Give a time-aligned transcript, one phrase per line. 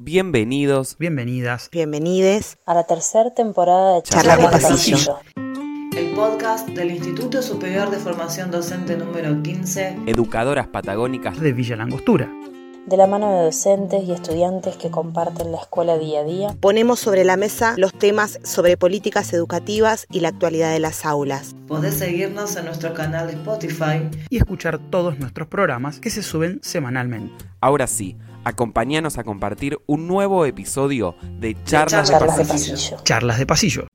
[0.00, 1.70] Bienvenidos, Bienvenidas.
[1.72, 4.44] Bienvenides a la tercera temporada de Charlas de.
[4.44, 5.18] Pasillo.
[5.96, 10.02] El podcast del Instituto Superior de Formación Docente número 15.
[10.06, 12.32] educadoras patagónicas de Villa Langostura.
[12.86, 17.00] De la mano de docentes y estudiantes que comparten la escuela día a día, ponemos
[17.00, 21.56] sobre la mesa los temas sobre políticas educativas y la actualidad de las aulas.
[21.66, 24.08] Podés seguirnos en nuestro canal de Spotify.
[24.30, 27.44] Y escuchar todos nuestros programas que se suben semanalmente.
[27.60, 32.74] Ahora sí, acompáñanos a compartir un nuevo episodio de Charlas, Charlas de Charlas de Pasillo.
[32.74, 33.04] Pasillo.
[33.04, 33.86] Charlas de pasillo.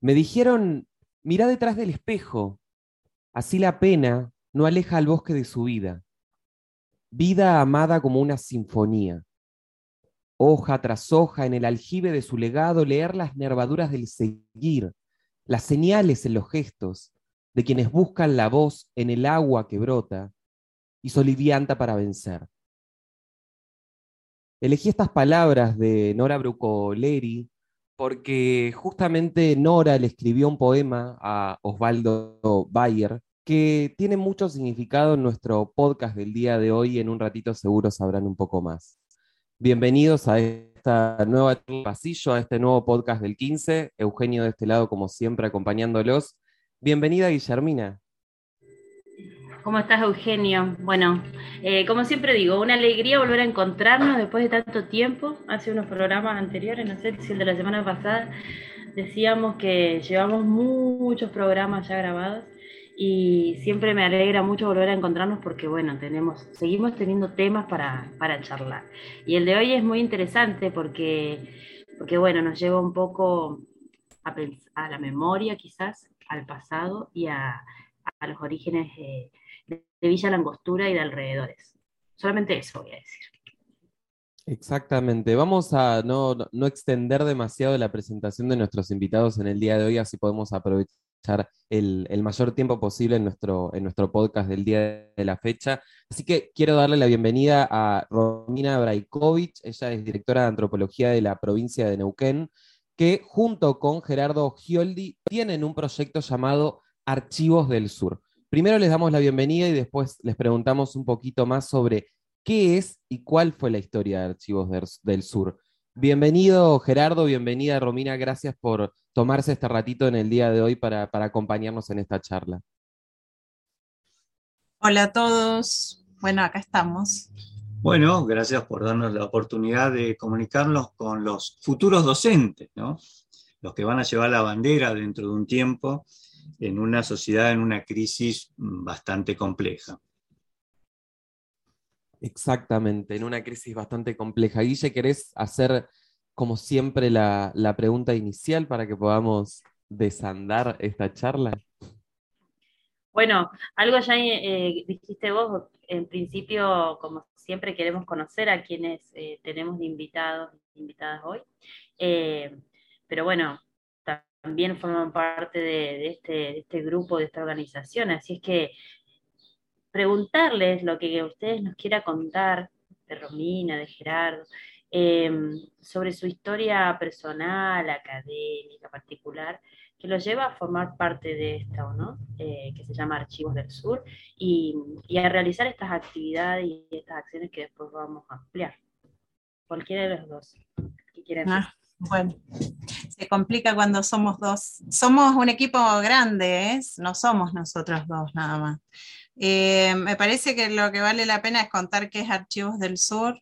[0.00, 0.86] Me dijeron,
[1.22, 2.58] mirá detrás del espejo,
[3.32, 6.02] así la pena no aleja al bosque de su vida.
[7.10, 9.22] Vida amada como una sinfonía.
[10.38, 14.92] Hoja tras hoja en el aljibe de su legado, leer las nervaduras del seguir,
[15.46, 17.12] las señales en los gestos
[17.54, 20.30] de quienes buscan la voz en el agua que brota
[21.06, 22.48] y solivianta para vencer.
[24.60, 27.48] Elegí estas palabras de Nora Brucoleri
[27.96, 32.40] porque justamente Nora le escribió un poema a Osvaldo
[32.72, 36.98] Bayer que tiene mucho significado en nuestro podcast del día de hoy.
[36.98, 38.98] En un ratito seguro sabrán un poco más.
[39.60, 43.92] Bienvenidos a esta nueva pasillo, a este nuevo podcast del 15.
[43.96, 46.36] Eugenio de este lado, como siempre, acompañándolos.
[46.80, 48.00] Bienvenida, Guillermina.
[49.66, 50.76] ¿Cómo estás, Eugenio?
[50.78, 51.24] Bueno,
[51.60, 55.38] eh, como siempre digo, una alegría volver a encontrarnos después de tanto tiempo.
[55.48, 58.30] Hace unos programas anteriores, no sé si el de la semana pasada,
[58.94, 62.44] decíamos que llevamos muchos programas ya grabados
[62.96, 68.12] y siempre me alegra mucho volver a encontrarnos porque, bueno, tenemos, seguimos teniendo temas para,
[68.20, 68.84] para charlar.
[69.26, 71.40] Y el de hoy es muy interesante porque,
[71.98, 73.62] porque bueno, nos lleva un poco
[74.22, 77.64] a, la memoria quizás, al pasado y a,
[78.20, 79.32] a los orígenes eh,
[79.66, 81.74] de, Villa Langostura y de alrededores.
[82.16, 83.22] Solamente eso voy a decir.
[84.46, 85.34] Exactamente.
[85.34, 89.76] Vamos a no, no- no extender demasiado la presentación de nuestros invitados en el día
[89.78, 94.48] de hoy, así podemos aprovechar el, el mayor tiempo posible en nuestro, en nuestro podcast
[94.48, 95.82] del día de la fecha.
[96.08, 99.58] Así que quiero darle la bienvenida a Romina Braikovich.
[99.64, 102.48] Ella es directora de antropología de la provincia de Neuquén,
[102.96, 108.20] que junto con Gerardo Gioldi tienen un proyecto llamado Archivos del Sur.
[108.56, 112.06] Primero les damos la bienvenida y después les preguntamos un poquito más sobre
[112.42, 114.70] qué es y cuál fue la historia de Archivos
[115.02, 115.58] del, Sur.
[115.94, 121.10] Bienvenido Gerardo, bienvenida Romina, gracias por tomarse este ratito en el día de hoy para,
[121.10, 122.62] para acompañarnos en esta charla.
[124.78, 126.06] Hola a todos.
[126.22, 127.28] Bueno, acá estamos.
[127.82, 132.96] Bueno, gracias por darnos la oportunidad de comunicarnos con los futuros docentes, ¿no?
[133.60, 136.06] Los que van a llevar la bandera dentro de un tiempo
[136.58, 139.98] en una sociedad en una crisis mm, bastante compleja.
[142.20, 144.62] Exactamente, en una crisis bastante compleja.
[144.62, 145.88] Guille, ¿querés hacer
[146.34, 151.52] como siempre la, la pregunta inicial para que podamos desandar esta charla?
[153.12, 159.40] Bueno, algo ya eh, dijiste vos, en principio, como siempre, queremos conocer a quienes eh,
[159.42, 161.40] tenemos de invitados invitadas hoy.
[161.96, 162.54] Eh,
[163.06, 163.58] pero bueno,
[164.46, 168.70] también forman parte de, de este, de este grupo, de esta organización, así es que
[169.90, 172.70] preguntarles lo que ustedes nos quiera contar
[173.08, 174.44] de Romina, de Gerardo,
[174.92, 175.32] eh,
[175.80, 179.60] sobre su historia personal, académica, particular,
[179.98, 182.16] que los lleva a formar parte de esta, ¿no?
[182.38, 184.04] Eh, que se llama Archivos del Sur,
[184.36, 184.76] y,
[185.08, 188.76] y, a realizar estas actividades y estas acciones que después vamos a ampliar.
[189.66, 190.54] Cualquiera de los dos.
[191.12, 192.36] ¿Qué quieren ah, bueno,
[193.16, 194.82] se complica cuando somos dos.
[194.90, 196.80] Somos un equipo grande, ¿eh?
[196.98, 198.78] no somos nosotros dos nada más.
[199.38, 202.98] Eh, me parece que lo que vale la pena es contar qué es Archivos del
[202.98, 203.40] Sur.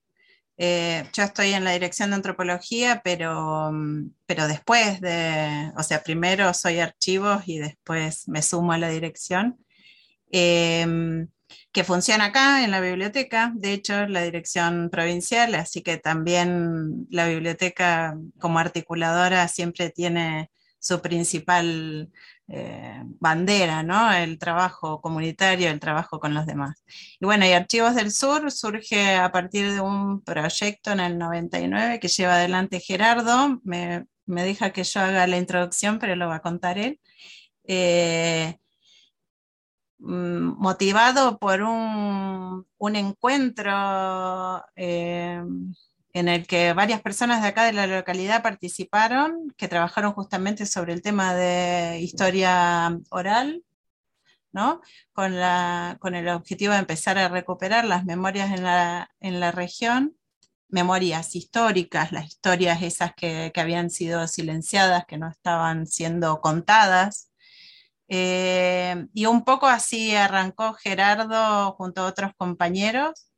[0.57, 3.73] Eh, yo estoy en la dirección de antropología, pero,
[4.27, 9.59] pero después de, o sea, primero soy archivos y después me sumo a la dirección,
[10.31, 11.27] eh,
[11.73, 17.27] que funciona acá en la biblioteca, de hecho, la dirección provincial, así que también la
[17.29, 22.11] biblioteca como articuladora siempre tiene su principal
[22.49, 24.13] eh, bandera, ¿no?
[24.13, 26.85] El trabajo comunitario, el trabajo con los demás.
[27.19, 32.01] Y bueno, y Archivos del Sur surge a partir de un proyecto en el 99
[32.01, 36.37] que lleva adelante Gerardo, me, me deja que yo haga la introducción, pero lo va
[36.37, 37.01] a contar él.
[37.67, 38.59] Eh,
[40.05, 45.43] motivado por un, un encuentro eh,
[46.13, 50.93] en el que varias personas de acá de la localidad participaron, que trabajaron justamente sobre
[50.93, 53.65] el tema de historia oral,
[54.53, 54.81] ¿no?
[55.13, 59.51] Con, la, con el objetivo de empezar a recuperar las memorias en la, en la
[59.53, 60.17] región
[60.75, 67.31] memorias históricas, las historias esas que, habían sido silenciadas, que no estaban siendo contadas.
[68.09, 73.29] Eh, y un poco así arrancó Gerardo junto a otros compañeros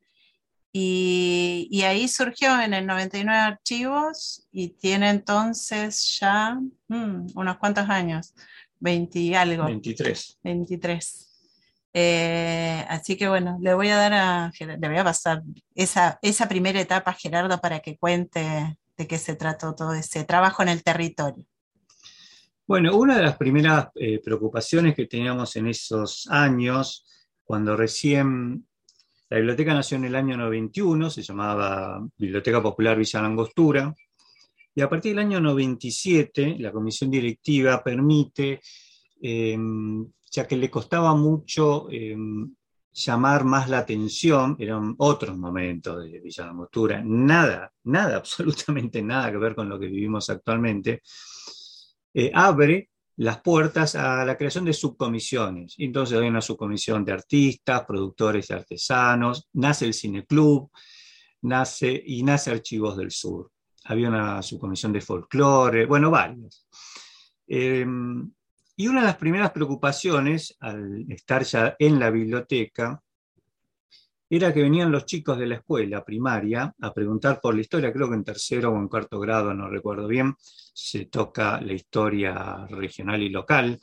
[0.78, 8.34] y, ahí surgió en el 99 archivos y tiene entonces ya mm, unos cuantos años,
[8.80, 9.64] 20 y algo.
[9.64, 10.38] 23.
[10.42, 11.22] 23.
[11.94, 15.42] Eh, así que bueno, le voy a dar a le voy a pasar
[15.74, 20.24] esa, esa primera etapa a Gerardo para que cuente de qué se trató todo ese
[20.24, 21.46] trabajo en el territorio.
[22.68, 27.06] Bueno, una de las primeras eh, preocupaciones que teníamos en esos años,
[27.44, 28.66] cuando recién
[29.30, 33.94] la biblioteca nació en el año 91, se llamaba Biblioteca Popular Villa Langostura,
[34.74, 38.60] y a partir del año 97 la comisión directiva permite
[39.22, 42.52] em, ya que le costaba mucho em,
[42.92, 49.38] llamar más la atención, eran otros momentos de Villa Langostura, nada, nada, absolutamente nada que
[49.38, 51.02] ver con lo que vivimos actualmente,
[52.18, 55.74] eh, abre las puertas a la creación de subcomisiones.
[55.76, 60.70] Entonces hay una subcomisión de artistas, productores y artesanos, nace el cineclub,
[61.42, 63.50] nace y nace Archivos del Sur.
[63.84, 66.66] Había una subcomisión de folclore, bueno, varios.
[67.46, 68.32] Em,
[68.76, 73.02] y una de las primeras preocupaciones al estar ya en la biblioteca
[74.28, 78.08] era que venían los chicos de la escuela primaria a preguntar por la historia, creo
[78.08, 83.22] que en tercero o en cuarto grado, no recuerdo bien, se toca la historia regional
[83.22, 83.80] y local,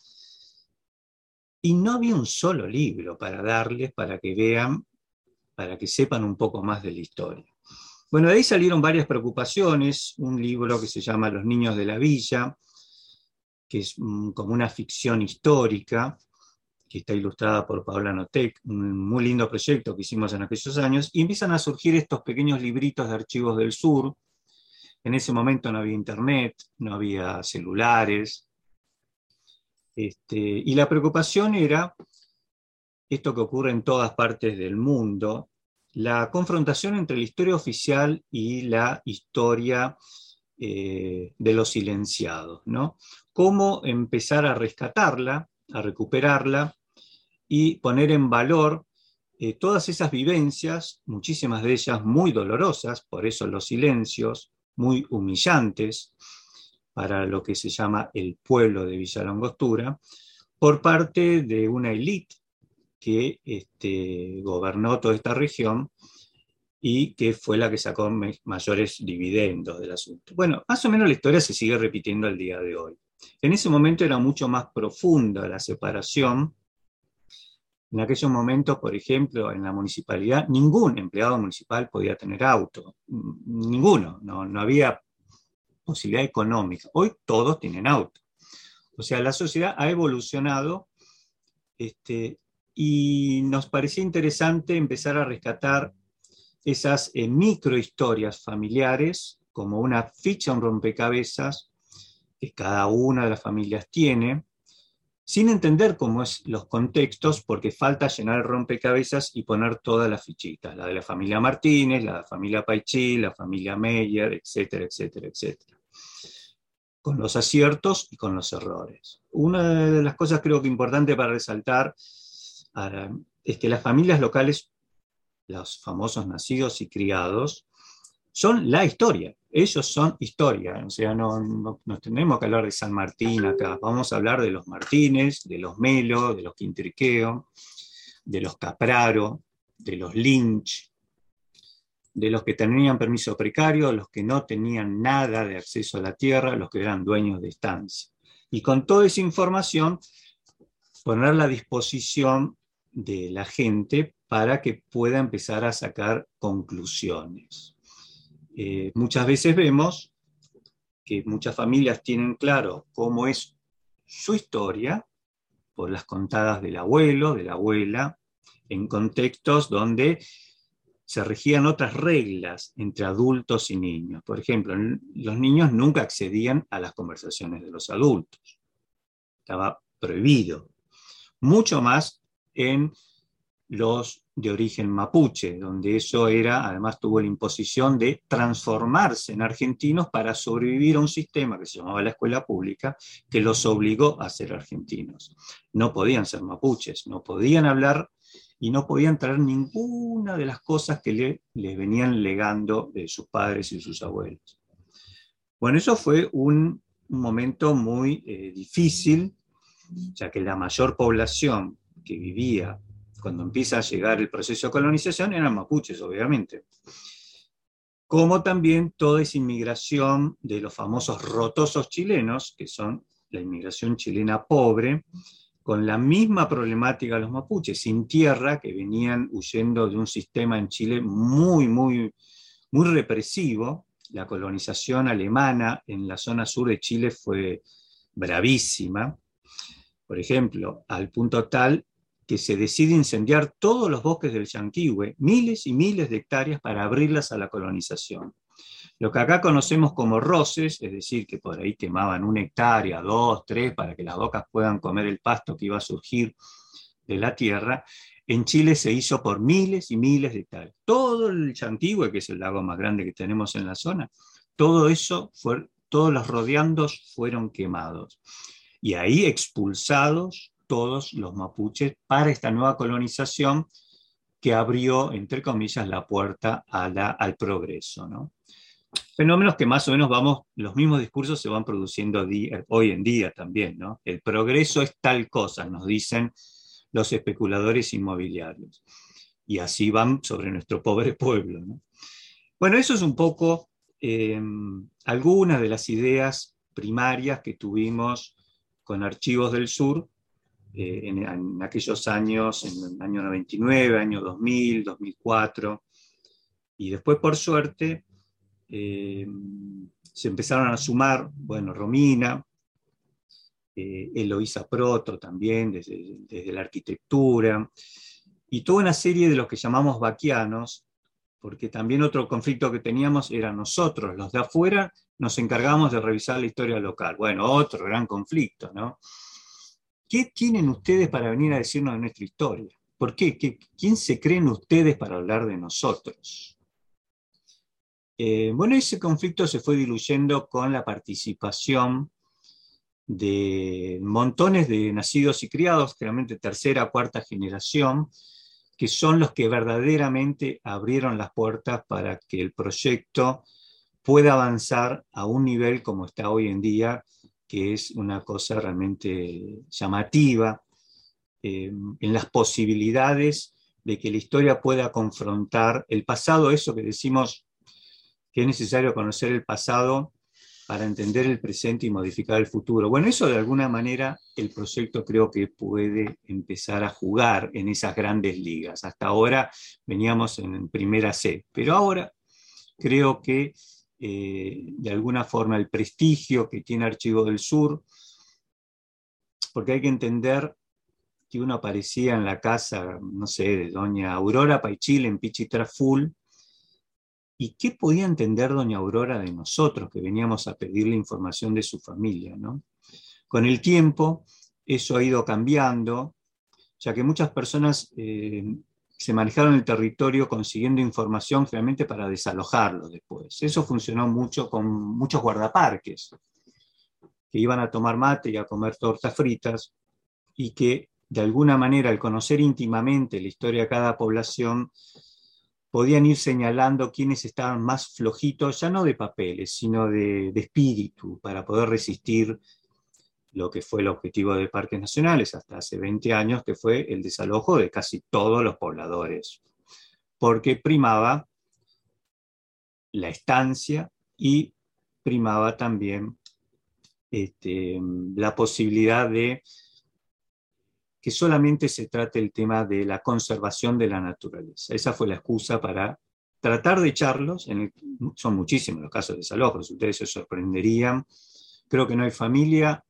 [1.61, 4.85] y no había un solo libro para darles, para que vean,
[5.55, 7.45] para que sepan un poco más de la historia.
[8.11, 11.97] Bueno, de ahí salieron varias preocupaciones, un libro que se llama Los niños de la
[11.97, 12.55] villa,
[13.67, 16.17] que es como una ficción histórica,
[16.93, 21.09] que está ilustrada por Paola Notek, un muy lindo proyecto que hicimos en aquellos años,
[21.11, 24.13] y empiezan a surgir estos pequeños libritos de archivos del sur.
[25.03, 28.47] En ese momento no había internet, no había celulares,
[29.95, 31.95] este, y la preocupación era
[33.09, 35.49] esto que ocurre en todas partes del mundo,
[35.93, 39.97] la confrontación entre la historia oficial y la historia
[40.59, 42.97] eh, de los silenciados, ¿no?
[43.31, 46.75] Cómo empezar a rescatarla, a recuperarla
[47.55, 48.83] y poner en valor
[49.37, 56.15] eh, todas esas vivencias, muchísimas de ellas muy dolorosas, por eso los silencios, muy humillantes
[56.93, 59.99] para lo que se llama el pueblo de Villa Langostura,
[60.57, 62.37] por parte de una élite
[62.99, 65.91] que este, gobernó toda esta región
[66.81, 68.09] y que fue la que sacó
[68.45, 70.33] mayores dividendos del asunto.
[70.33, 72.95] Bueno, más o menos la historia se sigue repitiendo al día de hoy.
[73.39, 76.55] En ese momento era mucho más profunda la separación.
[77.93, 82.95] En aquellos momentos, por ejemplo, en la municipalidad, ningún empleado municipal podía tener auto,
[83.45, 84.99] ninguno, no, había
[85.83, 86.89] posibilidad económica.
[86.93, 88.19] Hoy todos tienen auto.
[88.97, 90.87] O sea, la sociedad ha evolucionado
[91.77, 92.39] este,
[92.73, 95.93] y nos parecía interesante empezar a rescatar
[96.65, 101.69] esas eh, microhistorias familiares como una ficha, un rompecabezas
[102.41, 104.45] que cada una de las familias tiene,
[105.25, 110.23] sin entender cómo es los contextos, porque falta llenar el rompecabezas y poner todas las
[110.23, 114.85] fichitas, la de la familia Martínez, la de la familia Paichi, la familia Meyer, etcétera,
[114.85, 115.79] etcétera, etcétera,
[117.01, 119.21] con los aciertos y con los errores.
[119.31, 121.95] Una de las cosas creo que importante para resaltar
[123.43, 124.73] es que las familias locales
[125.47, 127.67] los famosos nacidos y criados,
[128.31, 129.35] son la historia.
[129.55, 130.83] Ellos son historia.
[130.83, 133.77] O sea, no, tenemos que hablar de San Martín acá.
[133.79, 137.49] Vamos a hablar de los Martínez, de los Melo, de los Quintriqueo,
[138.25, 139.43] de los Capraro,
[139.77, 140.91] de los Lynch,
[142.15, 146.15] de los que tenían permiso precario, los que no tenían nada de acceso a la
[146.15, 148.09] tierra, los que eran dueños de estancia.
[148.49, 149.99] Y con toda esa información,
[151.03, 152.57] ponerla a disposición
[152.91, 157.72] de la gente para que pueda empezar a sacar conclusiones.
[158.55, 160.11] Eh, muchas veces vemos
[161.03, 163.55] que muchas familias tienen claro cómo es
[164.05, 165.05] su historia
[165.75, 168.19] por las contadas del abuelo, de la abuela,
[168.69, 170.19] en contextos donde
[171.05, 174.23] se regían otras reglas entre adultos y niños.
[174.23, 174.75] Por ejemplo,
[175.15, 178.59] los niños nunca accedían a las conversaciones de los adultos.
[179.39, 180.69] Estaba prohibido.
[181.41, 182.21] Mucho más
[182.53, 182.93] en
[183.67, 190.09] los de origen mapuche, donde eso era, además tuvo la imposición de transformarse en argentinos
[190.09, 192.97] para sobrevivir a un sistema que se llamaba la escuela pública,
[193.29, 195.35] que los obligó a ser argentinos.
[195.73, 198.09] No podían ser mapuches, no podían hablar
[198.59, 203.27] y no podían traer ninguna de las cosas que le, les venían legando de sus
[203.27, 204.59] padres y sus abuelos.
[205.59, 206.81] Bueno, eso fue un,
[207.13, 209.35] momento muy eh, difícil,
[210.13, 212.79] ya que la mayor población que vivía
[213.23, 216.65] cuando empieza a llegar el proceso de colonización eran mapuches, obviamente.
[218.05, 224.43] Como también toda esa inmigración de los famosos rotosos chilenos, que son la inmigración chilena
[224.43, 225.05] pobre,
[225.63, 230.67] con la misma problemática los mapuches, sin tierra, que venían huyendo de un sistema en
[230.67, 232.13] Chile muy, muy,
[232.71, 233.85] muy represivo.
[234.09, 237.63] La colonización alemana en la zona sur de Chile fue
[238.15, 239.17] bravísima.
[240.05, 241.85] Por ejemplo, al punto tal
[242.33, 246.81] que se decide incendiar todos los bosques del Yanquihue, miles y miles de hectáreas para
[246.81, 248.33] abrirlas a la colonización.
[248.97, 253.43] Lo que acá conocemos como roces, es decir, que por ahí quemaban una hectárea, dos,
[253.45, 256.35] tres, para que las bocas puedan comer el pasto que iba a surgir
[257.05, 257.85] de la tierra,
[258.25, 260.75] en Chile se hizo por miles y miles de hectáreas.
[260.83, 264.09] Todo el Chantigüe, que es el lago más grande que tenemos en la zona,
[264.55, 268.19] todo eso, fue, todos los rodeandos fueron quemados.
[268.81, 273.67] Y ahí expulsados todos los mapuches para esta nueva colonización
[274.39, 278.07] que abrió, entre comillas, la puerta a al progreso.
[278.07, 278.33] ¿no?
[279.15, 282.27] fenómenos que más o menos vamos, los mismos discursos se van produciendo
[282.67, 283.79] hoy en día también.
[284.03, 286.31] El progreso es tal cosa, nos dicen
[286.91, 288.83] los especuladores inmobiliarios.
[289.45, 291.61] Y así van sobre nuestro pobre pueblo,
[292.59, 298.35] Bueno, eso es un poco em, algunas de las ideas primarias que tuvimos
[298.83, 300.09] con Archivos del Sur
[300.75, 305.83] eh, en, aquellos años, en el año 99, año 2000, 2004.
[306.77, 308.05] Y después, por suerte,
[308.69, 309.27] eh,
[310.01, 312.43] se empezaron a sumar, bueno, Romina,
[313.75, 314.11] eh,
[314.69, 317.69] Proto también, desde, la arquitectura,
[318.49, 320.87] y toda una serie de los que llamamos vaquianos,
[321.39, 326.39] porque también otro conflicto que teníamos era nosotros, los de afuera, nos encargamos de revisar
[326.39, 327.15] la historia local.
[327.17, 328.99] Bueno, otro gran conflicto, ¿no?
[330.13, 332.77] ¿Qué tienen ustedes para venir a decirnos de nuestra historia?
[332.99, 333.35] ¿Por qué?
[333.35, 336.55] ¿Quién se creen ustedes para hablar de nosotros?
[338.19, 342.11] Eh, bueno, ese conflicto se fue diluyendo con la participación
[343.07, 348.11] de montones de nacidos y criados, generalmente tercera, cuarta generación,
[348.77, 353.45] que son los que verdaderamente abrieron las puertas para que el proyecto
[354.03, 357.03] pueda avanzar a un nivel como está hoy en día,
[357.53, 360.59] que es una cosa realmente llamativa
[361.43, 367.45] eh, en las posibilidades de que la historia pueda confrontar el pasado, eso que decimos
[368.31, 370.13] que es necesario conocer el pasado
[370.65, 372.89] para entender el presente y modificar el futuro.
[372.89, 377.95] Bueno, eso de alguna manera el proyecto creo que puede empezar a jugar en esas
[377.95, 378.83] grandes ligas.
[378.83, 379.51] Hasta ahora
[379.85, 382.11] veníamos en primera C, pero ahora
[382.79, 383.53] creo que
[384.05, 387.83] eh, de alguna forma el prestigio que tiene Archivo del Sur,
[389.53, 390.55] porque hay que entender
[391.29, 396.13] que uno aparecía en la casa, no sé, de doña Aurora Paichil en Pichitraful,
[397.37, 401.79] ¿Y qué podía entender doña Aurora de nosotros que veníamos a pedirle información de su
[401.79, 402.35] familia?
[402.37, 402.63] ¿no?
[403.27, 404.23] Con el tiempo,
[404.65, 406.15] eso ha ido cambiando,
[406.79, 408.45] ya que muchas personas eh,
[409.03, 413.37] se manejaron el territorio consiguiendo información realmente para desalojarlo después.
[413.41, 416.15] Eso funcionó mucho con muchos guardaparques,
[417.29, 419.73] que iban a tomar mate y a comer tortas fritas,
[420.35, 424.71] y que de alguna manera al conocer íntimamente la historia de cada población,
[425.69, 431.43] podían ir señalando quiénes estaban más flojitos, ya no de papeles, sino de, espíritu, para
[431.43, 432.39] poder resistir
[433.33, 437.01] lo que fue el objetivo de parques nacionales hasta hace 20 años, que fue el
[437.01, 439.41] desalojo de casi todos los pobladores,
[440.17, 441.27] porque primaba
[442.91, 444.53] la estancia y
[445.01, 446.17] primaba también
[447.09, 447.79] este,
[448.15, 449.43] la posibilidad de
[451.01, 454.73] que solamente se trate el tema de la conservación de la naturaleza.
[454.73, 455.99] Esa fue la excusa para
[456.39, 457.49] tratar de echarlos,
[458.15, 461.05] son muchísimos los casos de desalojos, ustedes se sorprenderían.
[461.67, 462.83] Creo que no hay familia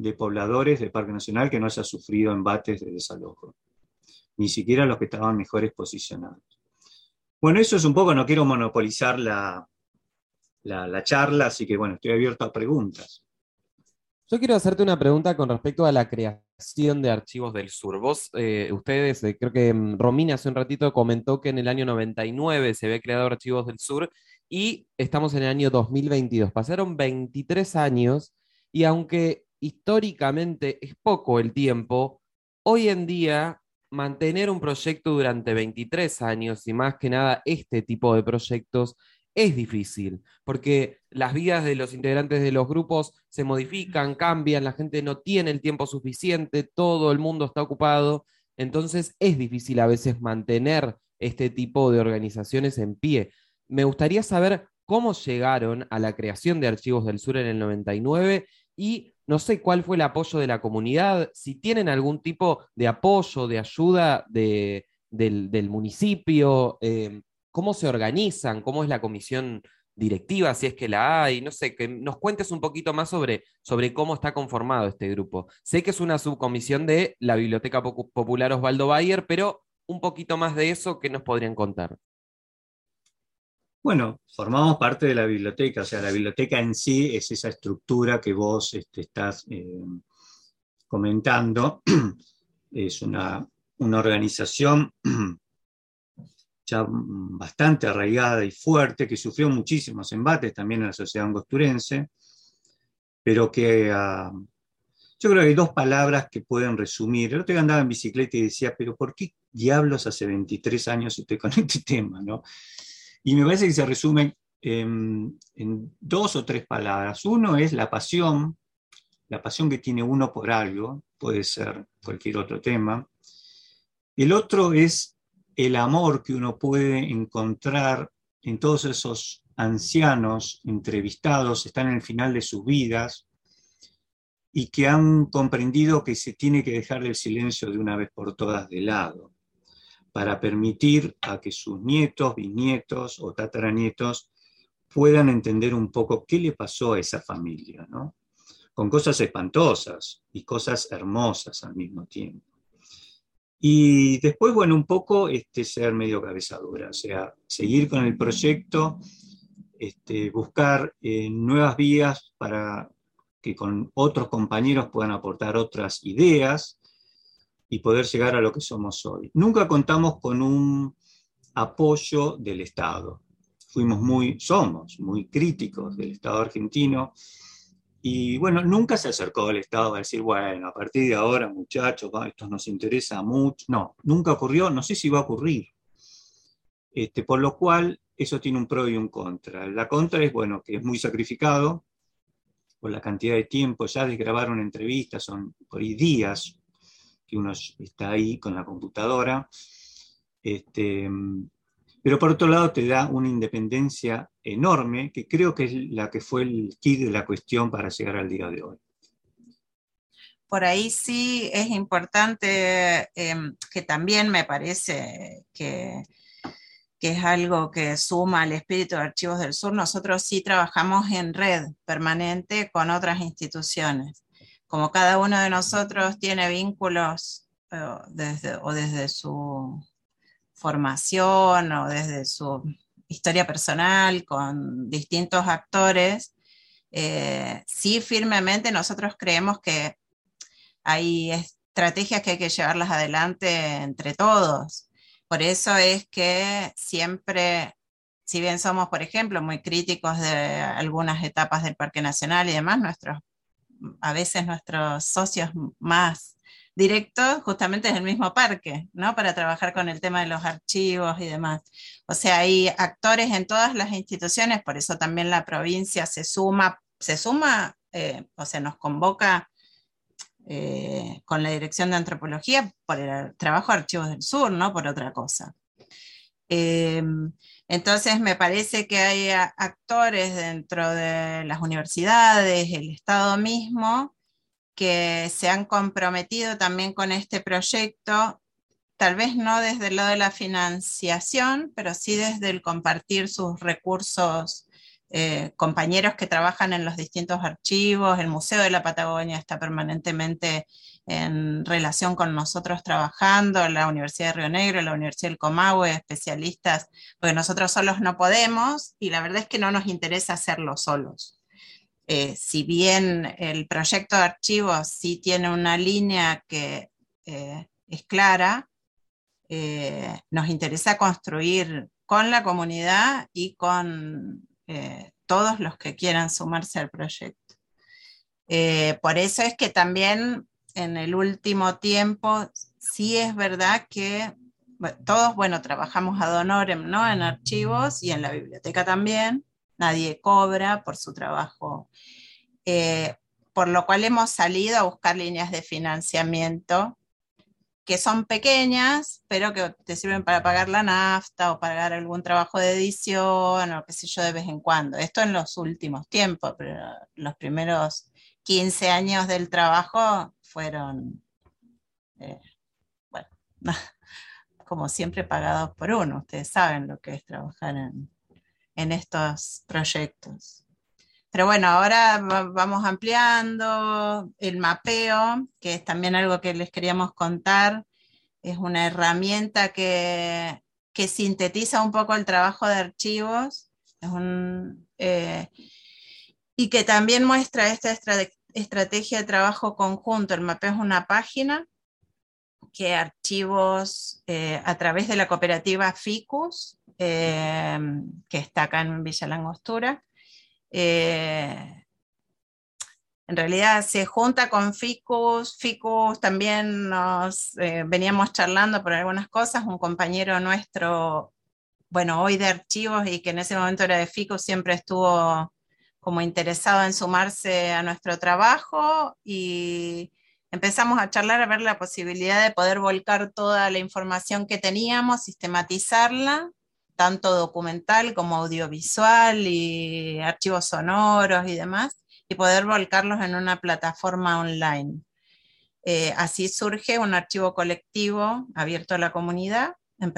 [0.00, 3.54] de pobladores de Parque Nacional que no haya sufrido embates de desalojo,
[4.38, 6.42] ni siquiera los que estaban mejores posicionados.
[7.40, 9.66] Bueno, eso es un poco, no quiero monopolizar la,
[10.62, 13.22] la, la charla, así que bueno, estoy abierto a preguntas.
[14.30, 17.98] Yo quiero hacerte una pregunta con respecto a la creación de Archivos del Sur.
[17.98, 21.68] Vos, eh, ustedes, eh, creo que mm, Romina hace un ratito comentó que en el
[21.68, 24.10] año 99 se había creado Archivos del Sur
[24.48, 26.52] y estamos en el año 2022.
[26.52, 28.32] Pasaron 23 años
[28.72, 32.20] y aunque históricamente es poco el tiempo,
[32.62, 38.14] hoy en día mantener un proyecto durante 23 años y más que nada este tipo
[38.14, 38.96] de proyectos
[39.34, 44.72] es difícil, porque las vidas de los integrantes de los grupos se modifican, cambian, la
[44.72, 48.24] gente no tiene el tiempo suficiente, todo el mundo está ocupado,
[48.56, 53.32] entonces es difícil a veces mantener este tipo de organizaciones en pie.
[53.68, 58.46] Me gustaría saber cómo llegaron a la creación de Archivos del Sur en el 99
[58.76, 62.88] y no sé cuál fue el apoyo de la comunidad, si tienen algún tipo de
[62.88, 67.22] apoyo, de ayuda del, municipio, eh,
[67.52, 69.62] cómo se organizan, cómo es la comisión
[69.94, 73.44] directiva, si es que la hay, no sé, que nos cuentes un poquito más sobre,
[73.62, 75.46] sobre cómo está conformado este grupo.
[75.62, 80.56] Sé que es una subcomisión de la Biblioteca Popular Osvaldo Bayer, pero un poquito más
[80.56, 81.96] de eso, ¿qué nos podrían contar?
[83.82, 88.20] Bueno, formamos parte de la biblioteca, o sea, la biblioteca en sí es esa estructura
[88.20, 89.84] que vos este, estás eh,
[90.86, 91.82] comentando.
[92.72, 93.44] Es una,
[93.80, 94.92] organización
[96.66, 102.10] ya bastante arraigada y fuerte, que sufrió muchísimos embates también en la sociedad angosturense,
[103.24, 104.30] pero que ah,
[105.18, 107.34] yo creo que hay dos palabras que pueden resumir.
[107.34, 111.18] El otro día andaba en bicicleta y decía, pero ¿por qué diablos hace 23 años
[111.18, 112.22] estoy con este tema?
[112.22, 112.44] ¿no?
[113.22, 115.38] Y me parece que se resume en,
[116.00, 117.24] dos o tres palabras.
[117.24, 118.56] Uno es la pasión,
[119.28, 123.06] la pasión que tiene uno por algo, puede ser cualquier otro tema.
[124.16, 125.16] El otro es
[125.56, 128.10] el amor que uno puede encontrar
[128.42, 133.26] en todos esos ancianos entrevistados, están en el final de sus vidas
[134.52, 138.34] y que han comprendido que se tiene que dejar el silencio de una vez por
[138.34, 139.32] todas de lado
[140.12, 144.30] para permitir a que sus nietos, bisnietos o tataranietos
[144.92, 148.16] puedan entender un poco qué le pasó a esa familia, ¿no?
[148.74, 152.50] Con cosas espantosas y cosas hermosas al mismo tiempo.
[153.60, 158.98] Y después, bueno, un poco este, ser medio cabezadura, o sea, seguir con el proyecto,
[159.78, 162.90] este, buscar eh, nuevas vías para
[163.42, 166.79] que con otros compañeros puedan aportar otras ideas,
[167.70, 169.30] y poder llegar a lo que somos hoy.
[169.34, 170.94] Nunca contamos con un
[171.54, 173.22] apoyo del Estado.
[173.68, 177.12] Fuimos muy, somos muy críticos del Estado argentino
[178.02, 182.10] y bueno, nunca se acercó el Estado a decir, bueno, a partir de ahora, muchachos,
[182.26, 183.66] esto nos interesa mucho.
[183.68, 185.68] No, nunca ocurrió, no sé si va a ocurrir.
[186.92, 189.66] Este, por lo cual, eso tiene un pro y un contra.
[189.68, 191.84] La contra es, bueno, que es muy sacrificado
[192.80, 196.59] por la cantidad de tiempo, ya de grabar una entrevista, son por ahí días,
[197.30, 199.48] que uno está ahí con la computadora.
[200.42, 201.08] Este,
[202.02, 206.20] pero por otro lado te da una independencia enorme, que creo que es la que
[206.20, 208.76] fue el kit de la cuestión para llegar al día de hoy.
[210.48, 216.02] Por ahí sí es importante em, que también me parece que,
[216.98, 219.72] que es algo que suma al espíritu de Archivos del Sur.
[219.72, 224.24] Nosotros sí trabajamos en red permanente con otras instituciones
[224.70, 229.84] como cada uno de nosotros tiene vínculos eh, desde, o desde su
[230.54, 232.62] formación o desde su
[233.08, 236.36] historia personal con distintos actores,
[236.92, 239.96] eh, sí firmemente nosotros creemos que
[240.84, 244.88] hay estrategias que hay que llevarlas adelante entre todos.
[245.26, 247.74] Por eso es que siempre,
[248.24, 252.78] si bien somos, por ejemplo, muy críticos de algunas etapas del Parque Nacional y demás,
[252.78, 253.18] nuestros
[254.00, 256.36] a veces nuestros socios más
[256.74, 259.14] directos justamente es el mismo parque, ¿no?
[259.14, 261.62] Para trabajar con el tema de los archivos y demás.
[262.06, 266.80] O sea, hay actores en todas las instituciones, por eso también la provincia se suma,
[266.98, 269.50] se suma, eh, o sea, nos convoca
[270.46, 274.86] eh, con la Dirección de Antropología por el trabajo de Archivos del Sur, no por
[274.86, 275.54] otra cosa.
[276.48, 277.02] Eh,
[277.70, 284.16] entonces me parece que hay actores dentro de las universidades, el Estado mismo,
[284.74, 288.42] que se han comprometido también con este proyecto,
[288.96, 293.60] tal vez no desde el lado de la financiación, pero sí desde el compartir sus
[293.60, 294.66] recursos
[295.10, 300.66] eh, compañeros que trabajan en los distintos archivos, el Museo de la Patagonia está permanentemente
[301.10, 306.88] en relación con nosotros trabajando, la Universidad de Río Negro, la Universidad del Comahue, especialistas,
[307.18, 311.40] porque nosotros solos no podemos y la verdad es que no nos interesa hacerlo solos.
[312.06, 316.90] Eh, si bien el proyecto de archivos sí tiene una línea que
[317.26, 318.66] eh, es clara,
[320.30, 326.90] nos interesa construir con la comunidad y con eh, todos los que quieran sumarse al
[326.90, 327.54] proyecto.
[328.48, 334.34] Eh, por eso es que también en el último tiempo sí es verdad que
[335.04, 337.06] todos, bueno, trabajamos ad honorem, ¿no?
[337.10, 339.44] En archivos y en la biblioteca también.
[339.76, 341.90] Nadie cobra por su trabajo.
[342.64, 343.16] Eh,
[343.52, 346.96] por lo cual hemos salido a buscar líneas de financiamiento
[347.84, 352.58] que son pequeñas, pero que te sirven para pagar la nafta o pagar algún trabajo
[352.58, 354.96] de edición o qué sé yo de vez en cuando.
[354.96, 356.78] Esto en los últimos tiempos, pero
[357.16, 358.12] los primeros
[358.44, 361.22] 15 años del trabajo fueron,
[362.18, 362.40] eh,
[363.08, 363.28] bueno,
[364.66, 366.18] como siempre pagados por uno.
[366.18, 368.10] Ustedes saben lo que es trabajar en,
[368.74, 370.64] en estos proyectos.
[371.30, 377.84] Pero bueno, ahora vamos ampliando el mapeo, que es también algo que les queríamos contar.
[378.42, 380.62] Es una herramienta que,
[381.08, 383.70] sintetiza un poco el trabajo de archivos
[384.98, 385.48] eh,
[386.56, 387.90] y que también muestra esta
[388.54, 390.34] estrategia de trabajo conjunto.
[390.34, 391.66] El mapeo es una página
[392.72, 397.78] que archivos eh, a través de la cooperativa FICUS, eh,
[398.28, 400.04] que está acá en Villa Langostura,
[400.70, 401.84] eh,
[403.26, 407.52] en realidad se junta con Ficus, Ficus también nos
[407.86, 411.32] veníamos charlando por algunas cosas, un compañero nuestro,
[411.88, 415.52] bueno, hoy de archivos y que en ese momento era de Ficus, siempre estuvo
[416.00, 420.12] como interesado en sumarse a nuestro trabajo y
[420.50, 425.24] empezamos a charlar a ver la posibilidad de poder volcar toda la información que teníamos,
[425.24, 426.50] sistematizarla
[427.00, 434.38] tanto documental como audiovisual y archivos sonoros y demás, y poder volcarlos en una plataforma
[434.38, 435.00] online.
[435.82, 440.12] Eh, así surge un archivo colectivo abierto a la comunidad en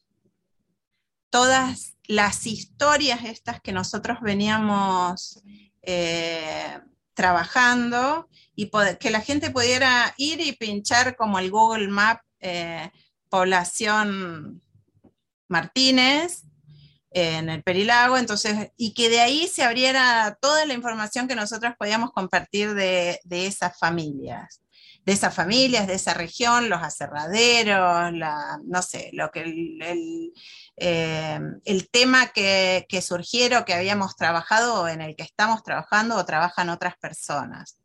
[1.32, 5.42] todas las historias estas que nosotros veníamos
[5.80, 6.78] eh,
[7.14, 12.90] trabajando y que la gente pudiera ir y pinchar como el Google Map eh,
[13.30, 14.60] población
[15.48, 16.42] Martínez
[17.10, 21.74] en el Perilago, entonces, y que de ahí se abriera toda la información que nosotros
[21.78, 24.60] podíamos compartir de, esas familias,
[25.04, 28.12] de esas familias, de esa región, los aserraderos,
[28.64, 30.32] no sé, lo que el,
[30.76, 31.38] eh,
[31.90, 33.02] tema que, que
[33.64, 37.78] que habíamos trabajado, en el que estamos trabajando o trabajan otras personas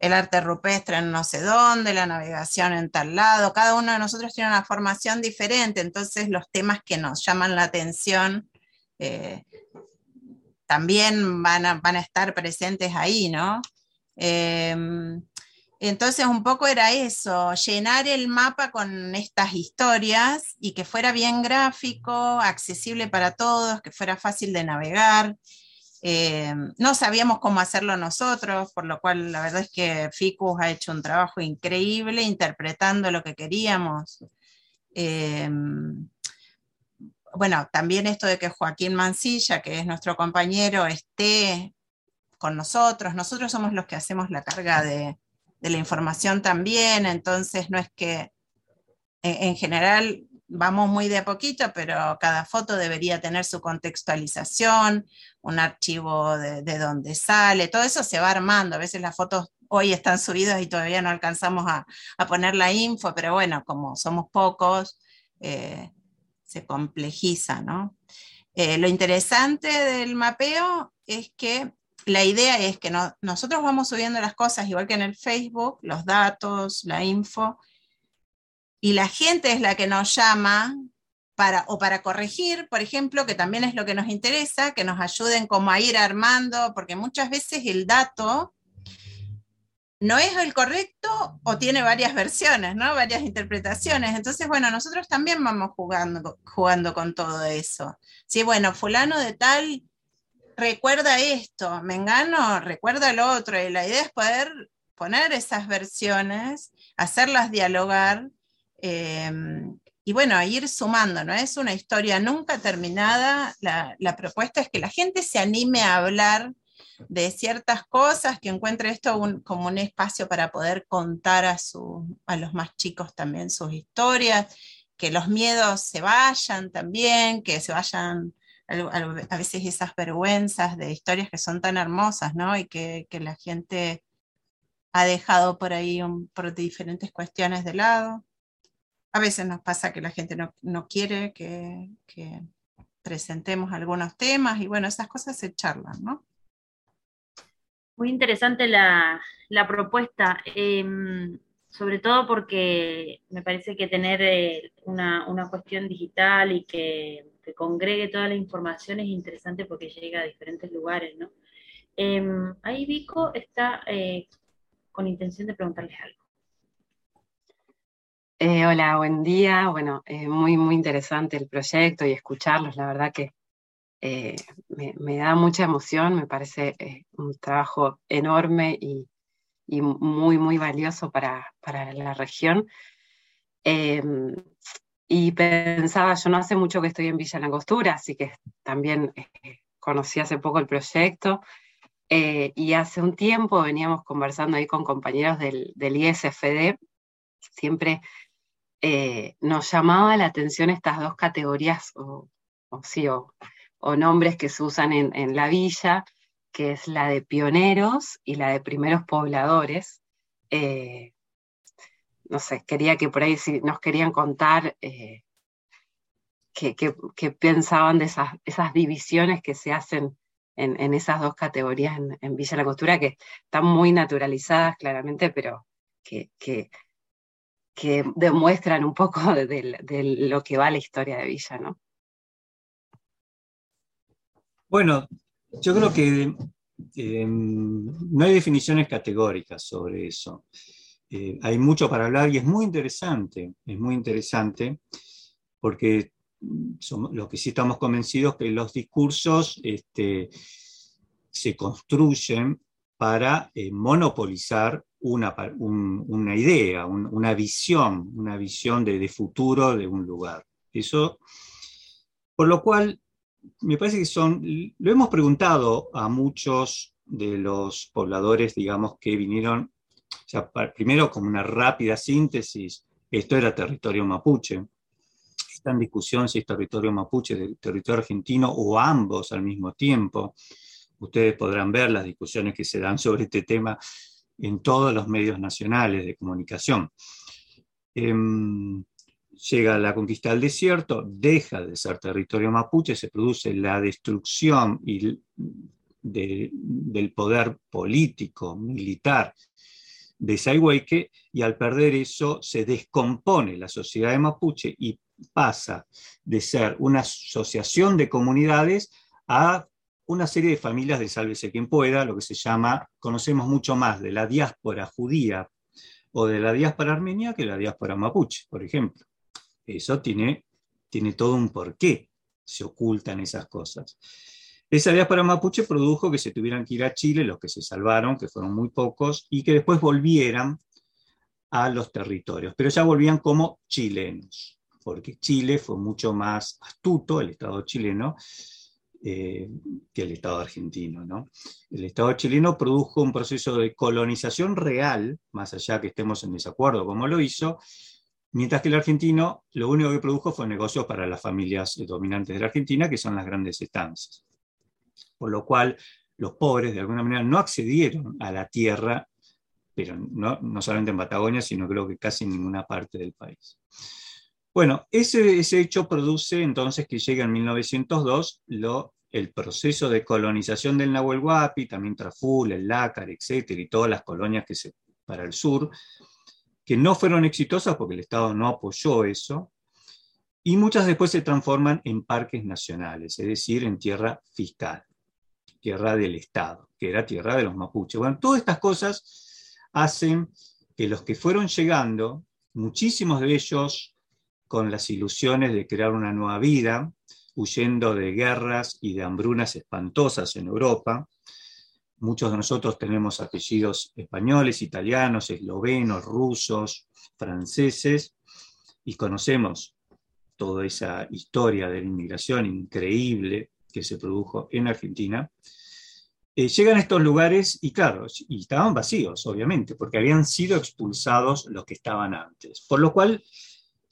[0.00, 3.98] el arte rupestre en no sé dónde, la navegación en tal lado, cada uno de
[3.98, 8.50] nosotros tiene una formación diferente, entonces los temas que nos llaman la atención
[8.98, 9.44] eh,
[10.66, 13.60] también van a, van a, estar presentes ahí, ¿no?
[14.16, 15.22] Em,
[15.80, 21.40] entonces un poco era eso, llenar el mapa con estas historias y que fuera bien
[21.40, 25.36] gráfico, accesible para todos, que fuera fácil de navegar.
[26.02, 30.70] Em, no sabíamos cómo hacerlo nosotros, por lo cual la verdad es que Ficus ha
[30.70, 34.22] hecho un trabajo increíble interpretando lo que queríamos.
[34.94, 36.10] Em,
[37.34, 41.74] bueno, también esto de que Joaquín Mancilla, que es nuestro compañero, esté
[42.38, 45.16] con nosotros, nosotros somos los que hacemos la carga de,
[45.60, 48.32] la información también, entonces no es que
[49.22, 55.06] en general vamos muy de a poquito, pero cada foto debería tener su contextualización,
[55.42, 58.76] un archivo de, de donde sale, todo eso se va armando.
[58.76, 61.86] A veces las fotos hoy están subidas y todavía no alcanzamos a,
[62.26, 64.98] poner la info, pero bueno, como somos pocos,
[65.38, 65.92] eh,
[66.44, 67.96] se complejiza, ¿no?
[68.54, 71.72] Eh, lo interesante del mapeo es que
[72.10, 72.92] la idea es que
[73.22, 77.58] nosotros vamos subiendo las cosas, igual que en el Facebook, los datos, la info,
[78.80, 80.76] y la gente es la que nos llama
[81.34, 85.00] para, o para corregir, por ejemplo, que también es lo que nos interesa, que nos
[85.00, 88.54] ayuden como a ir armando, porque muchas veces el dato
[90.00, 92.94] no es el correcto o tiene varias versiones, ¿no?
[92.94, 94.16] Varias interpretaciones.
[94.16, 97.98] Entonces, bueno, nosotros también vamos jugando, jugando con todo eso.
[98.26, 99.82] Sí, bueno, fulano de tal
[100.60, 107.50] recuerda esto, Mengano recuerda lo otro, y la idea es poder poner esas versiones, hacerlas
[107.50, 108.28] dialogar
[108.82, 113.54] Em, y bueno, ir sumando, no es una historia nunca terminada.
[113.60, 116.52] La, propuesta es que la gente se anime a hablar
[117.08, 121.56] de ciertas cosas, que encuentre esto como un espacio para poder contar a,
[122.26, 124.54] a los más chicos también sus historias,
[124.96, 128.34] que los miedos se vayan también, que se vayan
[128.70, 132.56] a, veces esas vergüenzas de historias que son tan hermosas, ¿no?
[132.56, 134.04] Y que, la gente
[134.92, 136.00] ha dejado por ahí
[136.32, 138.24] por diferentes cuestiones de lado.
[139.12, 141.90] A veces nos pasa que la gente no, quiere que,
[143.02, 146.24] presentemos algunos temas y bueno, esas cosas se charlan, ¿no?
[147.96, 149.20] Muy interesante la,
[149.66, 151.38] propuesta, em,
[151.70, 158.28] sobre todo porque me parece que tener eh, una, cuestión digital y que, congregue toda
[158.28, 161.30] la información es interesante porque llega a diferentes lugares, ¿no?
[161.96, 164.26] Em, ahí Vico está eh,
[164.92, 166.18] con intención de preguntarles algo.
[168.38, 169.68] Eh, hola, buen día.
[169.68, 172.74] Bueno, muy, muy interesante el proyecto y escucharlos.
[172.76, 173.34] La verdad que
[174.00, 174.36] eh,
[174.68, 176.74] me, da mucha emoción, me parece
[177.12, 179.06] un trabajo enorme y,
[179.66, 181.52] muy, muy valioso para,
[181.92, 182.66] la región.
[183.62, 184.34] Em,
[185.12, 189.12] y pensaba, yo no hace mucho que estoy en Villa Langostura, así que también
[189.80, 191.40] conocí hace poco el proyecto.
[192.08, 196.76] y hace un tiempo veníamos conversando ahí con compañeros del, ISFD,
[197.40, 198.00] siempre
[198.80, 202.28] eh, nos llamaba la atención estas dos categorías o,
[203.80, 206.04] o, nombres que se usan en, la villa,
[206.52, 210.02] que es la de pioneros y la de primeros pobladores.
[210.50, 211.14] Eh,
[212.30, 215.22] no sé, quería que por ahí nos querían contar eh,
[216.52, 216.74] qué,
[217.38, 220.16] pensaban de esas, esas, divisiones que se hacen
[220.56, 225.66] en, esas dos categorías en, Villa La Costura, que están muy naturalizadas claramente, pero
[226.02, 226.70] que, que
[227.80, 231.78] que demuestran un poco de, lo que va la historia de Villa, ¿no?
[234.68, 235.08] Bueno,
[235.62, 236.34] yo creo que
[236.94, 240.44] em, no hay definiciones categóricas sobre eso.
[241.10, 244.78] Eh, hay mucho para hablar y es muy interesante, es muy interesante,
[245.58, 246.12] porque
[246.78, 250.30] somos, lo que sí estamos convencidos que los discursos este,
[251.28, 252.60] se construyen
[252.96, 260.44] para eh, monopolizar una, una idea, una visión, una visión de, futuro de un lugar.
[260.72, 261.18] Eso,
[262.36, 263.00] por lo cual,
[263.62, 264.42] me parece que son,
[264.78, 269.72] lo hemos preguntado a muchos de los pobladores, digamos, que vinieron,
[270.74, 274.64] primero como una rápida síntesis, esto era territorio mapuche,
[275.52, 280.34] está en discusión si es territorio mapuche, del territorio argentino o ambos al mismo tiempo.
[281.00, 283.78] Ustedes podrán ver las discusiones que se dan sobre este tema
[284.38, 286.90] en todos los medios nacionales de comunicación.
[287.94, 288.82] Em,
[289.50, 294.80] llega la conquista del desierto, deja de ser territorio mapuche, se produce la destrucción
[296.02, 299.34] del poder político, militar
[300.20, 304.98] de Saihueque, y al perder eso se descompone la sociedad de mapuche y
[305.32, 305.86] pasa
[306.22, 308.92] de ser una asociación de comunidades
[309.26, 309.66] a
[310.06, 314.00] una serie de familias de Sálvese quien pueda, lo que se llama, conocemos mucho más
[314.00, 315.48] de la diáspora judía
[316.12, 319.06] o de la diáspora armenia que la diáspora mapuche, por ejemplo.
[319.66, 320.44] Eso tiene,
[320.88, 322.10] tiene todo un porqué,
[322.44, 323.98] se ocultan esas cosas.
[324.70, 328.16] Esa diáspora mapuche produjo que se tuvieran que ir a Chile, los que se salvaron,
[328.16, 330.60] que fueron muy pocos, y que después volvieran
[331.50, 337.30] a los territorios, pero ya volvían como chilenos, porque Chile fue mucho más astuto, el
[337.30, 338.14] Estado chileno,
[339.02, 339.48] eh,
[339.92, 341.04] que el Estado argentino.
[341.04, 341.28] ¿no?
[341.70, 346.86] El Estado chileno produjo un proceso de colonización real, más allá que estemos en desacuerdo
[346.86, 347.58] como lo hizo,
[348.32, 352.40] mientras que el argentino lo único que produjo fue negocios para las familias dominantes de
[352.40, 354.24] la Argentina, que son las grandes estancias.
[355.20, 355.76] Por lo cual
[356.16, 359.06] los pobres de alguna manera no accedieron a la tierra,
[359.74, 363.58] pero no, no solamente en Patagonia, sino creo que casi en ninguna parte del país.
[364.54, 370.78] Bueno, ese, ese, hecho produce entonces que llega en 1902 lo, el proceso de colonización
[370.78, 374.72] del Nahuel Huapi, también Traful, el Lácar, etcétera, y todas las colonias que se
[375.04, 375.68] para el sur,
[376.64, 379.52] que no fueron exitosas porque el Estado no apoyó eso,
[380.42, 384.82] y muchas después se transforman en parques nacionales, es decir, en tierra fiscal,
[385.60, 387.98] tierra del Estado, que era tierra de los mapuches.
[387.98, 390.28] Bueno, todas estas cosas hacen
[390.76, 393.94] que los que fueron llegando, muchísimos de ellos
[394.48, 396.92] con las ilusiones de crear una nueva vida,
[397.36, 401.08] huyendo de guerras y de hambrunas espantosas en Europa.
[401.98, 408.16] Muchos de nosotros tenemos apellidos españoles, italianos, eslovenos, rusos, franceses,
[408.84, 409.76] y conocemos
[410.36, 415.30] toda esa historia de la inmigración increíble que se produjo en Argentina.
[416.36, 421.46] Eh, llegan a estos lugares y claro, y estaban vacíos, obviamente, porque habían sido expulsados
[421.50, 422.64] los que estaban antes.
[422.68, 423.22] Por lo cual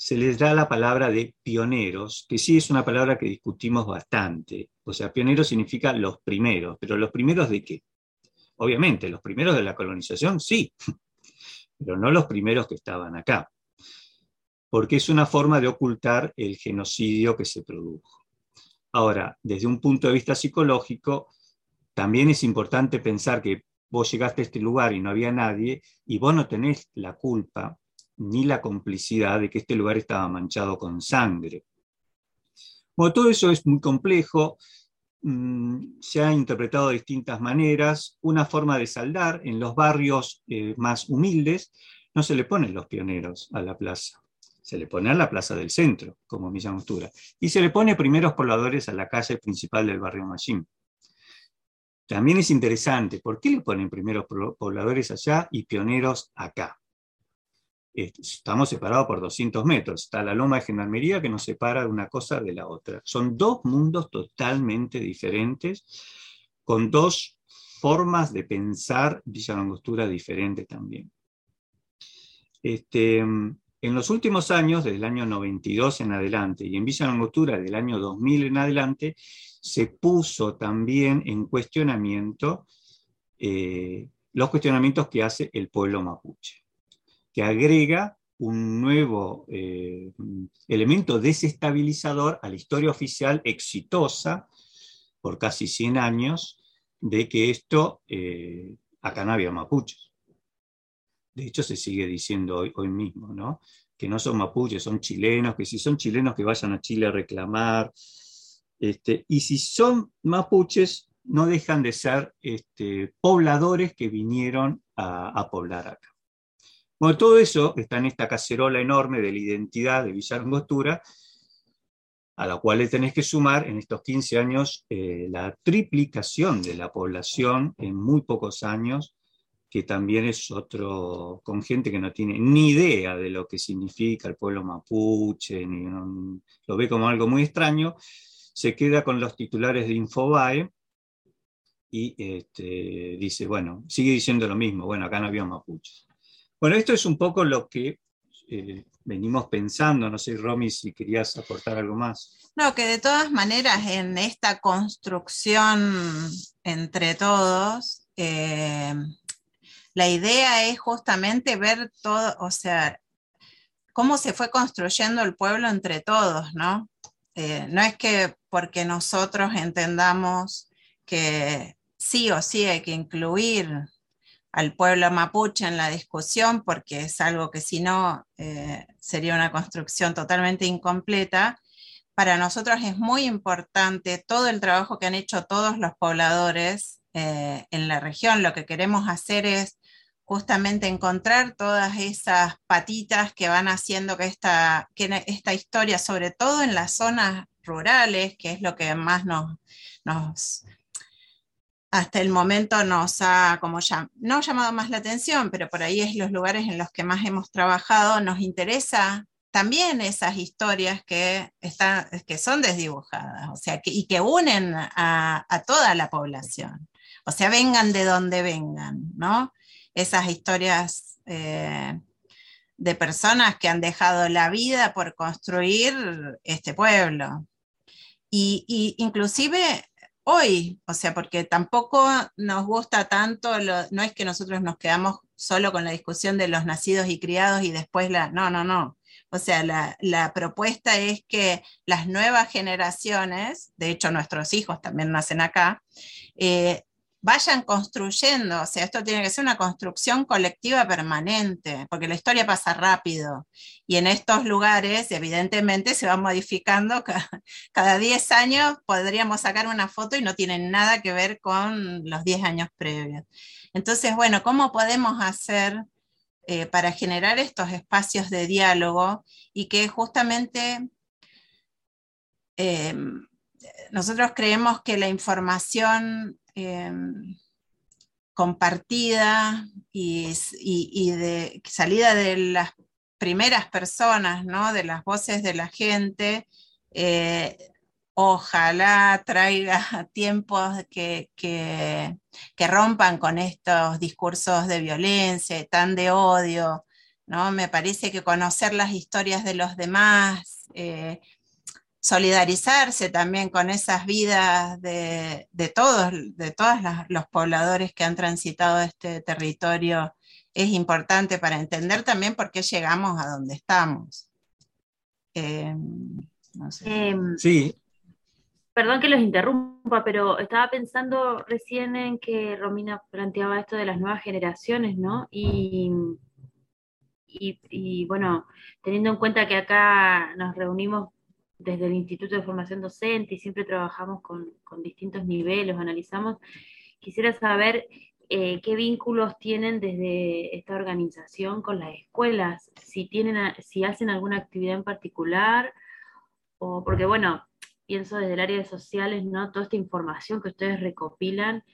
[0.00, 4.70] se les da la palabra de pioneros, que sí es una palabra que discutimos bastante.
[4.84, 7.82] O sea, pioneros significa los primeros, pero los primeros de qué?
[8.58, 10.72] Obviamente, los primeros de la colonización, sí,
[11.78, 13.50] pero no los primeros que estaban acá,
[14.70, 18.17] porque es una forma de ocultar el genocidio que se produjo.
[18.92, 21.29] Ahora, desde un punto de vista psicológico,
[21.94, 26.18] también es importante pensar que vos llegaste a este lugar y no había nadie, y
[26.18, 27.77] vos no tenés la culpa
[28.18, 31.64] ni la complicidad de que este lugar estaba manchado con sangre.
[32.96, 34.59] Bueno, todo eso es muy complejo,
[35.22, 38.18] mm, se ha interpretado de distintas maneras.
[38.22, 41.72] Una forma de saldar en los barrios eh, más humildes,
[42.14, 44.20] no se le ponen los pioneros a la plaza,
[44.68, 47.96] se le pone a la plaza del centro, como Milla Angostura, y se le pone
[47.96, 50.68] primeros pobladores a la calle principal del barrio Machín.
[52.07, 56.78] También es interesante, ¿por qué le ponen primeros pobladores allá y pioneros acá?
[57.94, 60.04] estamos separados por 200 metros.
[60.04, 63.00] Está la loma de Gendarmería que nos separa de una cosa de la otra.
[63.04, 65.85] Son dos mundos totalmente diferentes,
[66.62, 67.38] con dos
[67.81, 71.11] formas de pensar Villa Langostura diferentes también.
[72.62, 73.24] Este,
[73.80, 77.74] en los últimos años, desde el año 92 en adelante, y en Villa Langostura del
[77.74, 82.66] año 2000 en adelante, se puso también en cuestionamiento
[83.38, 86.64] eh, los cuestionamientos que hace el pueblo mapuche
[87.38, 90.10] que agrega un nuevo eh,
[90.66, 94.48] elemento desestabilizador a la historia oficial exitosa
[95.20, 96.58] por casi 100 años
[97.00, 100.08] de que esto, eh, acá no había mapuches.
[101.38, 103.61] De hecho, se sigue diciendo hoy, mismo, ¿no?
[103.96, 107.12] que no son mapuches, son chilenos, que si son chilenos que vayan a Chile a
[107.12, 107.92] reclamar,
[108.81, 115.87] este, y si son mapuches, no dejan de ser este, pobladores que vinieron a poblar
[115.87, 116.09] acá.
[116.98, 121.01] Bueno, todo eso está en esta cacerola enorme de la identidad de Villa Angostura,
[122.37, 126.74] a la cual le tenés que sumar en estos 15 años eh, la triplicación de
[126.74, 129.14] la población en muy pocos años,
[129.70, 134.28] que también es otro, con gente que no tiene ni idea de lo que significa
[134.28, 135.85] el pueblo mapuche, ni,
[136.66, 140.70] lo ve como algo muy extraño, se queda con los titulares de Infobae
[141.90, 146.07] y este, dice, bueno, sigue diciendo lo mismo, bueno, acá no había mapuches.
[146.61, 148.00] Bueno, esto es un poco lo que
[148.50, 150.09] eh, venimos pensando.
[150.09, 152.50] No sé, Romy, si querías aportar algo más.
[152.57, 156.31] No, que de todas maneras en esta construcción
[156.64, 158.94] entre todos, eh,
[159.98, 163.00] la idea es justamente ver todo, o sea,
[163.92, 166.88] cómo se fue construyendo el pueblo entre todos, ¿no?
[167.34, 170.70] Eh, no es que porque nosotros entendamos
[171.04, 173.68] que sí o sí hay que incluir
[174.52, 179.50] al pueblo mapuche en la discusión, porque es algo que si no eh, sería una
[179.50, 181.60] construcción totalmente incompleta.
[182.14, 187.66] Para nosotros es muy importante todo el trabajo que han hecho todos los pobladores eh,
[187.73, 188.44] en la región.
[188.44, 189.77] Lo que queremos hacer es
[190.29, 196.62] justamente encontrar todas esas patitas que van haciendo que esta, que esta historia, sobre todo
[196.62, 199.56] en las zonas rurales, que es lo que más nos,
[200.04, 200.66] nos,
[201.90, 206.02] hasta el momento nos ha, como ya, no llamado más la atención, pero por ahí
[206.02, 211.54] es los lugares en los que más hemos trabajado, nos interesa también esas historias que,
[211.62, 216.87] están, que son desdibujadas, o sea, y que unen a, toda la población.
[217.24, 219.54] O sea, vengan de donde vengan, ¿no?
[219.99, 222.01] Esas historias eh,
[222.77, 227.44] de personas que han dejado la vida por construir este pueblo.
[228.31, 229.85] Y, inclusive
[230.23, 233.51] hoy, o sea, porque tampoco nos gusta tanto,
[233.90, 237.65] no es que nosotros nos quedamos solo con la discusión de los nacidos y criados
[237.65, 238.96] y después la, no, no, no.
[239.31, 239.65] O sea,
[240.01, 245.83] la, propuesta es que las nuevas generaciones, de hecho nuestros hijos también nacen acá,
[246.37, 246.85] eh,
[247.29, 252.46] vayan construyendo, o sea, esto tiene que ser una construcción colectiva permanente, porque la historia
[252.46, 253.46] pasa rápido
[253.87, 257.04] y en estos lugares evidentemente se va modificando,
[257.72, 262.24] cada, 10 años podríamos sacar una foto y no tiene nada que ver con los
[262.24, 263.24] 10 años previos.
[263.74, 265.85] Entonces, bueno, ¿cómo podemos hacer
[266.46, 269.22] eh, para generar estos espacios de diálogo
[269.52, 270.88] y que justamente...
[272.56, 272.94] Eh,
[273.90, 277.37] nosotros creemos que la información Em,
[278.35, 280.33] compartida y,
[281.13, 282.71] de salida de las
[283.17, 284.73] primeras personas, ¿no?
[284.73, 286.48] de las voces de la gente,
[286.90, 287.56] eh,
[288.15, 292.17] ojalá traiga tiempos que, que,
[292.67, 296.87] rompan con estos discursos de violencia, tan de odio.
[297.27, 297.52] ¿no?
[297.52, 301.21] Me parece que conocer las historias de los demás, eh,
[302.01, 306.79] solidarizarse también con esas vidas de, todos, de todos
[307.09, 310.15] los pobladores que han transitado este territorio
[310.55, 314.31] es importante para entender también por qué llegamos a donde estamos.
[315.35, 315.75] Eh,
[316.85, 317.75] em, sí.
[318.73, 323.99] Perdón que los interrumpa, pero estaba pensando recién en que Romina planteaba esto de las
[323.99, 325.29] nuevas generaciones, ¿no?
[325.31, 325.92] Y,
[327.27, 328.46] y, y bueno,
[328.83, 331.11] teniendo en cuenta que acá nos reunimos
[331.59, 334.52] desde el Instituto de Formación Docente y siempre trabajamos con,
[334.83, 336.37] distintos niveles, analizamos.
[337.00, 337.87] Quisiera saber
[338.29, 344.38] eh, qué vínculos tienen desde esta organización con las escuelas, si, tienen, si hacen alguna
[344.38, 345.73] actividad en particular,
[346.59, 347.44] o porque bueno,
[347.87, 349.50] pienso desde el área de sociales, ¿no?
[349.50, 351.65] Toda esta información que ustedes recopilan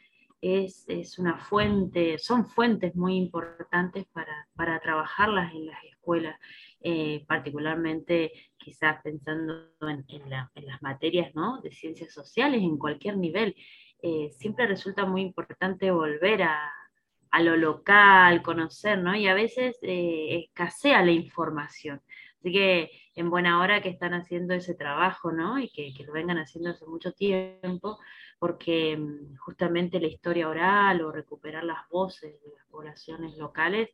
[0.40, 6.38] es, una fuente, son fuentes muy importantes para, para trabajarlas en las escuelas.
[6.86, 11.32] Eh, particularmente quizás pensando en, las materias
[11.62, 13.56] de ciencias sociales en cualquier nivel,
[14.02, 16.70] eh, siempre resulta muy importante volver a,
[17.40, 19.16] lo local, conocer, ¿no?
[19.16, 22.02] Y a veces eh, escasea la información.
[22.44, 25.58] Así que en buena hora que están haciendo ese trabajo, ¿no?
[25.58, 27.98] Y que, lo vengan haciendo hace mucho tiempo,
[28.38, 33.88] porque mm, justamente la historia oral o recuperar las voces de las poblaciones locales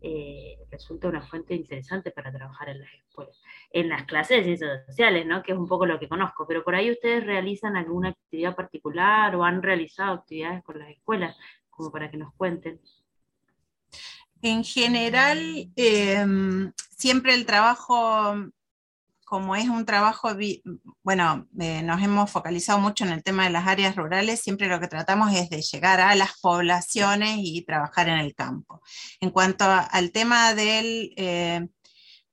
[0.00, 3.42] eh, resulta una fuente interesante para trabajar en las escuelas,
[3.72, 5.42] en las clases de ciencias sociales, ¿no?
[5.42, 9.34] que es un poco lo que conozco, pero por ahí ustedes realizan alguna actividad particular
[9.34, 11.36] o han realizado actividades con las escuelas,
[11.70, 12.80] como para que nos cuenten.
[14.42, 18.34] En general, em, siempre el trabajo
[19.26, 20.28] como es un trabajo,
[21.02, 24.78] bueno, eh, nos hemos focalizado mucho en el tema de las áreas rurales, siempre lo
[24.78, 28.80] que tratamos es de llegar a las poblaciones y trabajar en el campo.
[29.20, 31.66] En cuanto al tema del eh,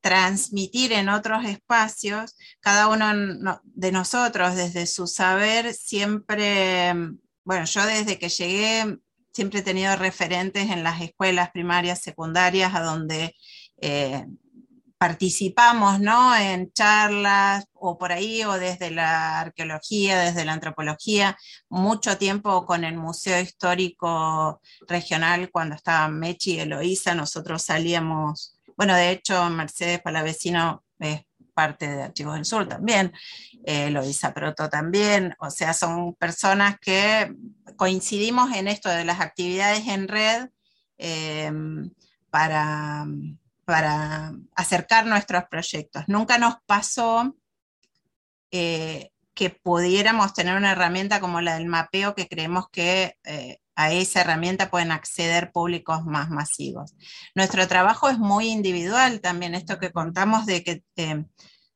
[0.01, 6.93] transmitir en otros espacios, cada uno de nosotros desde su saber siempre,
[7.43, 8.99] bueno, yo desde que llegué
[9.34, 13.36] siempre he tenido referentes en las escuelas primarias, secundarias, a donde...
[13.82, 14.28] Eh,
[15.04, 16.34] participamos ¿no?
[16.34, 21.38] en charlas o por ahí, o desde la arqueología, desde la antropología,
[21.68, 28.95] mucho tiempo con el Museo Histórico Regional cuando estaba Mechi y Eloísa, nosotros salíamos, bueno,
[28.95, 33.12] de hecho Mercedes Palavecino es parte de Archivos del Sur también,
[33.66, 37.30] eh, Eloísa Proto también, o sea, son personas que
[37.76, 40.47] coincidimos en esto de las actividades en red
[40.97, 41.51] eh,
[42.30, 43.06] para
[43.66, 46.03] para acercar nuestros proyectos.
[46.07, 47.36] Nunca nos pasó
[48.51, 53.91] eh, que pudiéramos tener una herramienta como la del mapeo, que creemos que eh, a
[53.91, 56.93] esa herramienta pueden acceder públicos más masivos.
[57.34, 61.26] Nuestro trabajo es muy individual también, esto que contamos de que eh,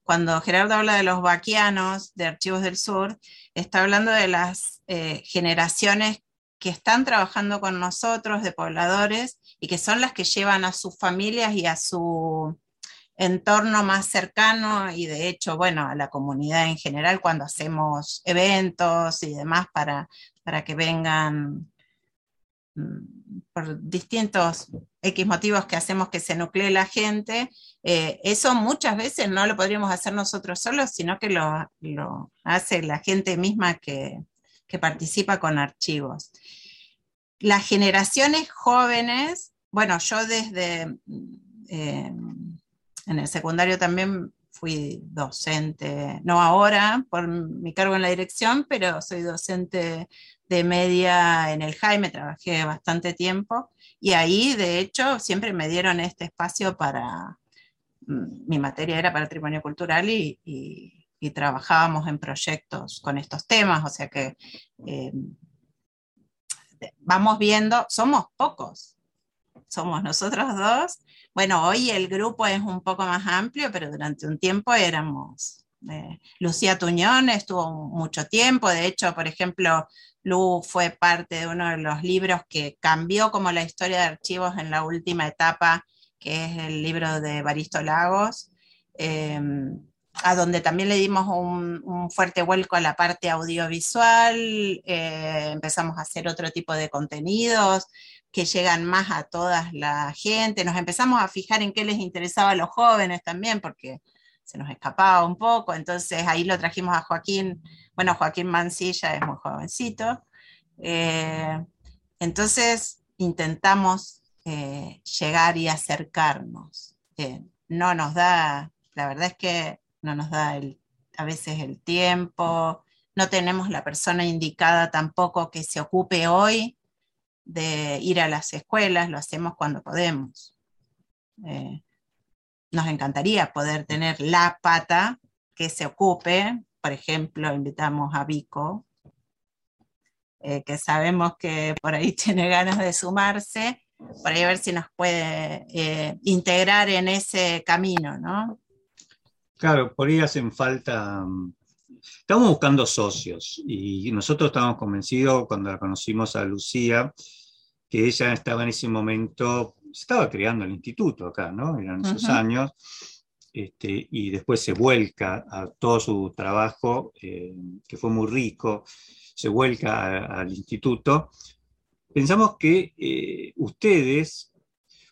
[0.04, 3.18] cuando Gerardo habla de los vaquianos de Archivos del Sur,
[3.56, 4.82] está hablando de las
[5.24, 6.22] generaciones
[6.60, 10.98] que están trabajando con nosotros de pobladores y que son las que llevan a sus
[10.98, 12.58] familias y a su
[13.18, 19.24] entorno más cercano y de hecho, bueno, a la comunidad en general cuando hacemos eventos
[19.24, 20.08] y demás para,
[20.44, 21.72] para que vengan
[22.76, 27.50] mm, por distintos X motivos que hacemos que se nuclee la gente,
[27.82, 33.00] eh, eso muchas veces no lo podríamos hacer nosotros solos, sino que lo, hace la
[33.00, 34.20] gente misma que,
[34.80, 36.32] participa con archivos.
[37.40, 40.98] Las generaciones jóvenes, bueno, yo desde
[41.70, 42.12] eh,
[43.08, 49.02] en el secundario también fui docente, no ahora por mi cargo en la dirección, pero
[49.02, 50.08] soy docente
[50.50, 56.00] de media en el Jaime, trabajé bastante tiempo y ahí de hecho siempre me dieron
[56.00, 57.38] este espacio para,
[58.08, 60.40] mm, mi materia era patrimonio cultural y,
[61.34, 64.38] trabajábamos en proyectos con estos temas, o sea que
[64.86, 65.12] eh,
[67.00, 68.98] vamos viendo, somos pocos,
[69.68, 71.00] somos nosotros dos
[71.38, 75.64] bueno, hoy el grupo es un poco más amplio, pero durante un tiempo éramos.
[75.88, 79.88] Eh, Lucía Tuñón estuvo mucho tiempo, de hecho, por ejemplo,
[80.24, 84.58] Lu fue parte de uno de los libros que cambió como la historia de archivos
[84.58, 85.86] en la última etapa,
[86.18, 88.50] que es el libro de Baristo Lagos,
[88.96, 89.80] em,
[90.24, 96.02] a donde también le dimos un, fuerte vuelco a la parte audiovisual, eh, empezamos a
[96.02, 97.88] hacer otro tipo de contenidos,
[98.32, 100.64] que llegan más a toda la gente.
[100.64, 104.02] Nos empezamos a fijar en qué les interesaba a los jóvenes también, porque
[104.44, 105.74] se nos escapaba un poco.
[105.74, 107.62] Entonces ahí lo trajimos a Joaquín.
[107.96, 110.24] Bueno, Joaquín Mancilla es muy jovencito.
[110.80, 111.60] Eh,
[112.20, 116.96] entonces intentamos eh, llegar y acercarnos.
[117.68, 120.60] No nos da, la verdad es que no nos da
[121.18, 122.84] a veces el tiempo,
[123.16, 126.78] no tenemos la persona indicada tampoco que se ocupe hoy
[127.46, 130.56] de ir a las escuelas, lo hacemos cuando podemos.
[131.46, 131.82] Eh,
[132.72, 135.20] nos encantaría poder tener la pata
[135.56, 138.86] que se ocupe, por ejemplo, invitamos a Vico,
[140.40, 144.72] eh, que sabemos que por ahí tiene ganas de sumarse, por ahí a ver si
[144.72, 148.60] nos puede eh, integrar en ese camino, ¿no?
[149.58, 151.54] Claro, por ahí hacen falta mm,
[152.20, 157.14] Estamos buscando socios y nosotros estamos convencidos cuando la conocimos a Lucía
[157.90, 161.80] que ella estaba en ese momento, estaba creando el instituto acá, ¿no?
[161.80, 162.72] Eran esos años,
[163.54, 167.56] este, y después se vuelca a todo su trabajo, eh,
[167.88, 168.84] que fue muy rico,
[169.34, 171.30] se vuelca al instituto.
[172.14, 174.52] Pensamos que eh, ustedes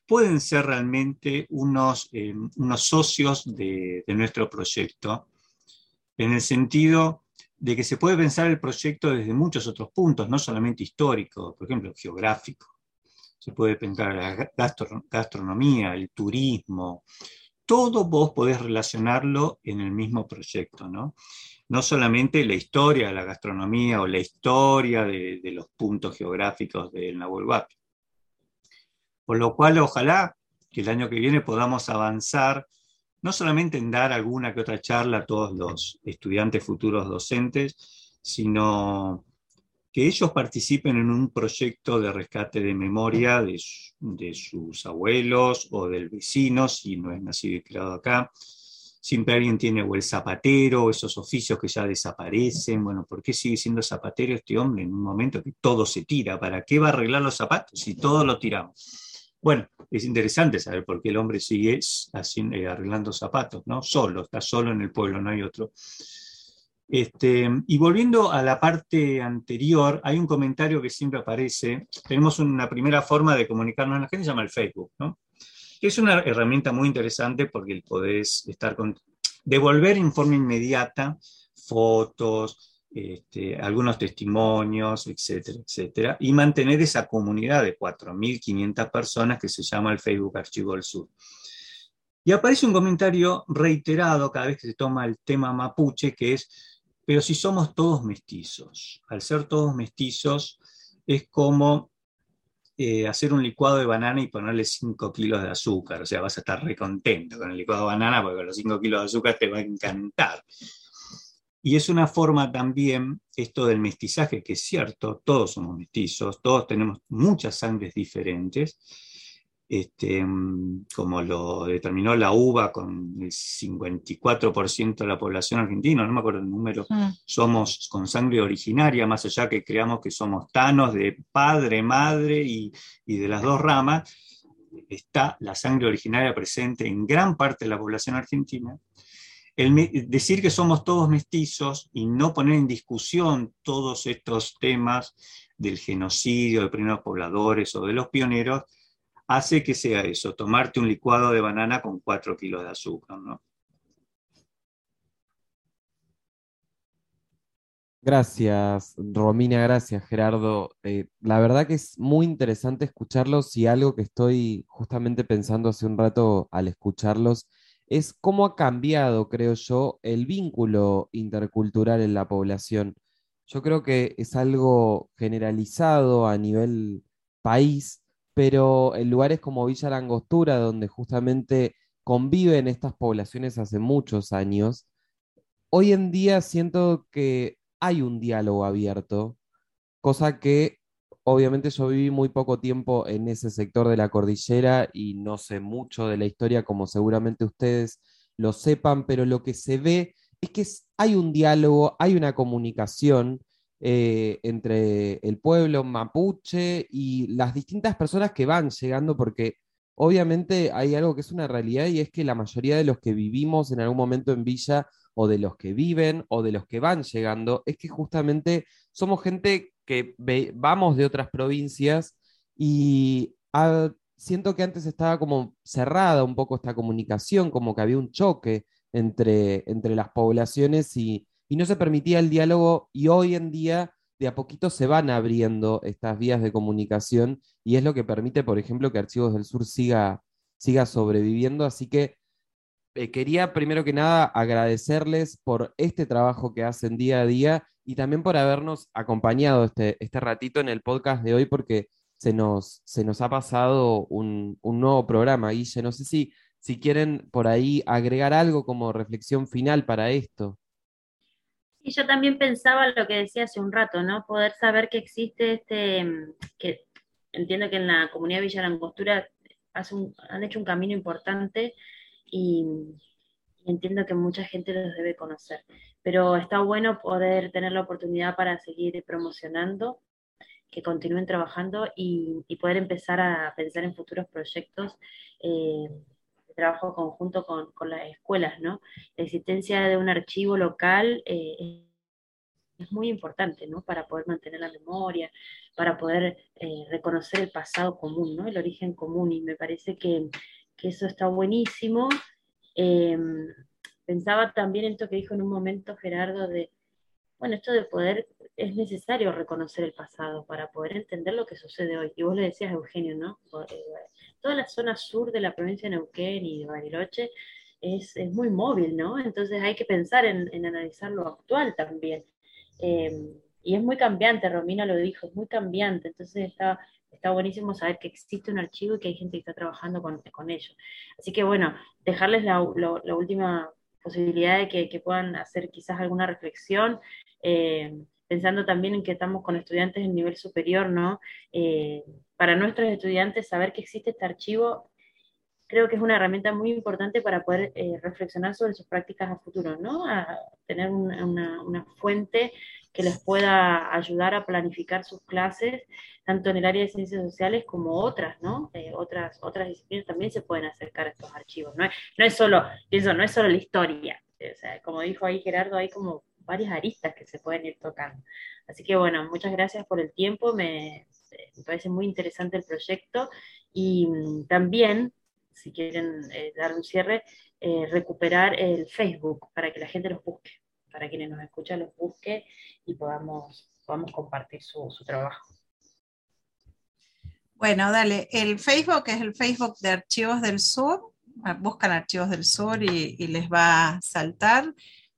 [0.08, 5.28] pueden ser realmente unos, eh, unos socios de, de nuestro proyecto,
[6.18, 7.24] en el sentido
[7.58, 11.68] de que se puede pensar el proyecto desde muchos otros puntos, no solamente histórico, por
[11.68, 12.68] ejemplo, geográfico.
[13.40, 14.52] Se puede pensar la
[15.10, 17.04] gastronomía, el turismo.
[17.66, 21.16] Todo vos podés relacionarlo en el mismo proyecto, ¿no?
[21.70, 27.18] No solamente la historia de la gastronomía o la historia de, los puntos geográficos del
[27.18, 27.48] Nahuel.
[29.26, 30.36] Por lo cual, ojalá
[30.72, 32.68] que el año que viene podamos avanzar
[33.26, 37.76] no solamente en dar alguna que otra charla a todos los estudiantes futuros docentes,
[38.22, 39.26] sino
[39.92, 43.58] que ellos participen en un proyecto de rescate de memoria de,
[44.36, 48.30] sus abuelos o del vecino, si no es nacido y criado acá.
[48.36, 52.84] Siempre alguien tiene o el zapatero, esos oficios que ya desaparecen.
[52.84, 56.40] Bueno, ¿por qué sigue siendo zapatero este hombre en un momento que todo se tira?
[56.40, 59.05] ¿Para qué va a arreglar los zapatos si todo lo tiramos?
[59.46, 63.80] Bueno, es interesante saber por qué el hombre sigue eh, arreglando zapatos, ¿no?
[63.84, 65.72] Solo, está solo en el pueblo, no hay otro.
[66.88, 71.88] Este, y volviendo a la parte anterior, hay un comentario que siempre aparece.
[72.08, 75.20] Tenemos una primera forma de comunicarnos a la gente, se llama el Facebook, ¿no?
[75.80, 78.98] es una herramienta muy interesante porque podés estar con,
[79.44, 81.20] devolver en forma inmediata
[81.54, 89.64] fotos, este, algunos testimonios, etcétera, etcétera, y mantener esa comunidad de 4.500 personas que se
[89.64, 91.10] llama el Facebook Archivo del Sur.
[92.24, 96.82] Y aparece un comentario reiterado cada vez que se toma el tema mapuche, que es,
[97.06, 100.58] pero si somos todos mestizos, al ser todos mestizos,
[101.06, 101.92] es como
[102.78, 106.38] eh, hacer un licuado de banana y ponerle 5 kilos de azúcar, o sea, vas
[106.38, 109.36] a estar recontento con el licuado de banana porque con los 5 kilos de azúcar
[109.38, 110.42] te va a encantar.
[111.68, 116.68] Y es una forma también, esto del mestizaje, que es cierto, todos somos mestizos, todos
[116.68, 118.78] tenemos muchas sangres diferentes,
[119.68, 120.24] este,
[120.96, 126.42] como lo determinó la UBA con el 54% de la población argentina, no me acuerdo
[126.42, 127.10] el número, mm.
[127.26, 132.72] somos con sangre originaria, más allá que creamos que somos tanos de padre, madre y,
[133.08, 134.16] y de las dos ramas,
[134.88, 138.78] está la sangre originaria presente en gran parte de la población argentina
[139.56, 145.16] el, decir que somos todos mestizos y no poner en discusión todos estos temas
[145.58, 148.64] del genocidio de primeros pobladores o de los pioneros,
[149.28, 153.18] hace que sea eso, tomarte un licuado de banana con 4 kilos de azúcar.
[153.20, 153.42] ¿no?
[158.02, 160.76] Gracias, Romina, gracias, Gerardo.
[160.84, 165.88] Eh, la verdad que es muy interesante escucharlos y algo que estoy justamente pensando hace
[165.88, 167.48] un rato al escucharlos
[167.88, 172.96] es cómo ha cambiado, creo yo, el vínculo intercultural en la población.
[173.48, 177.04] Yo creo que es algo generalizado a nivel
[177.42, 184.88] país, pero en lugares como Villa Langostura, donde justamente conviven estas poblaciones hace muchos años,
[185.70, 189.38] hoy en día siento que hay un diálogo abierto,
[190.02, 190.80] cosa que
[191.28, 195.60] obviamente yo viví muy poco tiempo en ese sector de la cordillera y no sé
[195.60, 198.00] mucho de la historia como seguramente ustedes
[198.38, 200.66] lo sepan, pero lo que se ve es que
[200.98, 203.42] hay un diálogo, hay una comunicación
[203.80, 209.56] eh, entre el pueblo mapuche y las distintas personas que van llegando, porque
[209.96, 213.14] obviamente hay algo que es una realidad y es que la mayoría de los que
[213.14, 216.80] vivimos en algún momento en Villa o de los que viven o de los que
[216.80, 220.16] van llegando, es que justamente somos gente que
[220.54, 222.18] vamos de otras provincias
[222.58, 223.36] y
[224.18, 228.66] siento que antes estaba como cerrada un poco esta comunicación, como que había un choque
[228.94, 233.92] entre, entre las poblaciones y, y no se permitía el diálogo y hoy en día
[234.20, 238.44] de a poquito se van abriendo estas vías de comunicación y es lo que permite,
[238.44, 240.24] por ejemplo, que Archivos del Sur siga,
[240.58, 241.66] siga sobreviviendo.
[241.66, 242.16] Así que
[242.96, 247.96] eh, quería primero que nada agradecerles por este trabajo que hacen día a día y
[247.96, 252.82] también por habernos acompañado este, este ratito en el podcast de hoy porque se nos,
[252.86, 255.52] se nos ha pasado un, nuevo programa.
[255.52, 260.58] Guille, no sé si, si quieren por ahí agregar algo como reflexión final para esto.
[261.82, 264.26] Y yo también pensaba lo que decía hace un rato, ¿no?
[264.26, 266.06] Poder saber que existe este,
[266.58, 266.86] que
[267.34, 269.28] entiendo que en la comunidad Villa Langostura
[269.74, 271.76] han hecho un camino importante
[272.26, 272.66] y,
[273.66, 275.62] entiendo que mucha gente los debe conocer.
[276.02, 280.00] Pero está bueno poder tener la oportunidad para seguir promocionando,
[280.70, 284.98] que continúen trabajando y, poder empezar a pensar en futuros proyectos
[285.42, 285.90] eh,
[286.48, 288.82] de trabajo conjunto con, las escuelas, ¿no?
[289.18, 291.86] La existencia de un archivo local eh,
[292.78, 293.82] es muy importante, ¿no?
[293.82, 295.32] Para poder mantener la memoria,
[295.76, 298.48] para poder eh, reconocer el pasado común, ¿no?
[298.48, 299.32] El origen común.
[299.32, 300.30] Y me parece que
[300.78, 302.10] que eso está buenísimo.
[302.76, 303.48] Em,
[304.06, 306.72] pensaba también en esto que dijo en un momento Gerardo de,
[307.40, 311.98] bueno, esto de poder, es necesario reconocer el pasado para poder entender lo que sucede
[311.98, 312.14] hoy.
[312.16, 313.40] Y vos le decías, Eugenio, ¿no?
[313.70, 313.84] Eh,
[314.42, 317.32] toda la zona sur de la provincia de Neuquén y de Bariloche
[317.82, 319.20] es, es muy móvil, ¿no?
[319.20, 322.26] Entonces hay que pensar en, analizar lo actual también.
[322.80, 323.34] Em,
[323.66, 326.08] y es muy cambiante, Romina lo dijo, es muy cambiante.
[326.10, 326.80] Entonces está
[327.16, 330.22] está buenísimo saber que existe un archivo y que hay gente que está trabajando con,
[330.32, 330.74] con ello.
[331.18, 331.74] Así que bueno,
[332.06, 333.72] dejarles la, última
[334.04, 337.00] posibilidad de que, puedan hacer quizás alguna reflexión,
[337.42, 337.98] eh,
[338.28, 341.20] pensando también en que estamos con estudiantes en nivel superior, ¿no?
[341.52, 342.04] Eh,
[342.36, 344.92] para nuestros estudiantes saber que existe este archivo
[345.68, 349.40] creo que es una herramienta muy importante para poder eh, reflexionar sobre sus prácticas a
[349.40, 350.08] futuro, ¿no?
[350.08, 350.28] A
[350.68, 352.52] tener una, una, fuente
[352.96, 355.84] que les pueda ayudar a planificar sus clases,
[356.24, 358.72] tanto en el área de ciencias sociales como otras, ¿no?
[358.74, 361.76] Eh, otras, otras disciplinas también se pueden acercar a estos archivos.
[361.76, 364.24] No es, no es solo, pienso, no es solo la historia.
[364.40, 368.24] O sea, como dijo ahí Gerardo, hay como varias aristas que se pueden ir tocando.
[368.68, 371.06] Así que bueno, muchas gracias por el tiempo, me,
[371.58, 373.30] me parece muy interesante el proyecto
[373.74, 375.12] y mm, también,
[375.54, 377.24] si quieren eh, dar un cierre,
[377.60, 380.65] eh, recuperar el Facebook para que la gente los busque
[380.96, 382.46] para quienes nos escuchan los busque
[382.86, 385.46] y podamos, podamos compartir su, trabajo.
[387.56, 391.12] Bueno, dale, el Facebook es el Facebook de Archivos del Sur,
[391.44, 394.74] ah, buscan Archivos del Sur y, les va a saltar.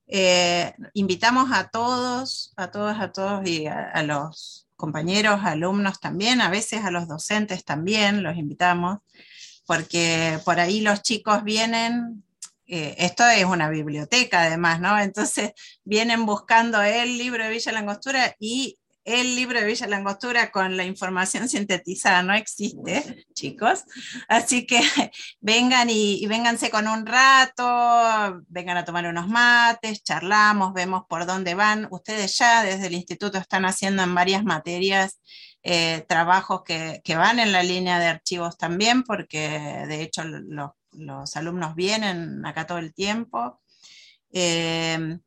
[0.07, 6.49] Eh, invitamos a todos, a todos, a todos y a, los compañeros, alumnos también, a
[6.49, 8.97] veces a los docentes también los invitamos,
[9.67, 12.23] porque por ahí los chicos vienen
[12.67, 14.99] eh, esto es una biblioteca además, ¿no?
[14.99, 15.51] Entonces
[15.83, 20.83] vienen buscando el libro de Villa Langostura y el libro de Villa Langostura con la
[20.83, 23.85] información sintetizada no existe, chicos.
[24.27, 24.81] Así que
[25.39, 31.25] vengan y, y, vénganse con un rato, vengan a tomar unos mates, charlamos, vemos por
[31.25, 31.87] dónde van.
[31.89, 35.21] Ustedes ya desde el instituto están haciendo en varias materias
[35.63, 40.71] eh, trabajos que, que, van en la línea de archivos también, porque de hecho los
[40.97, 43.61] los alumnos vienen acá todo el tiempo.
[44.31, 45.19] Eh,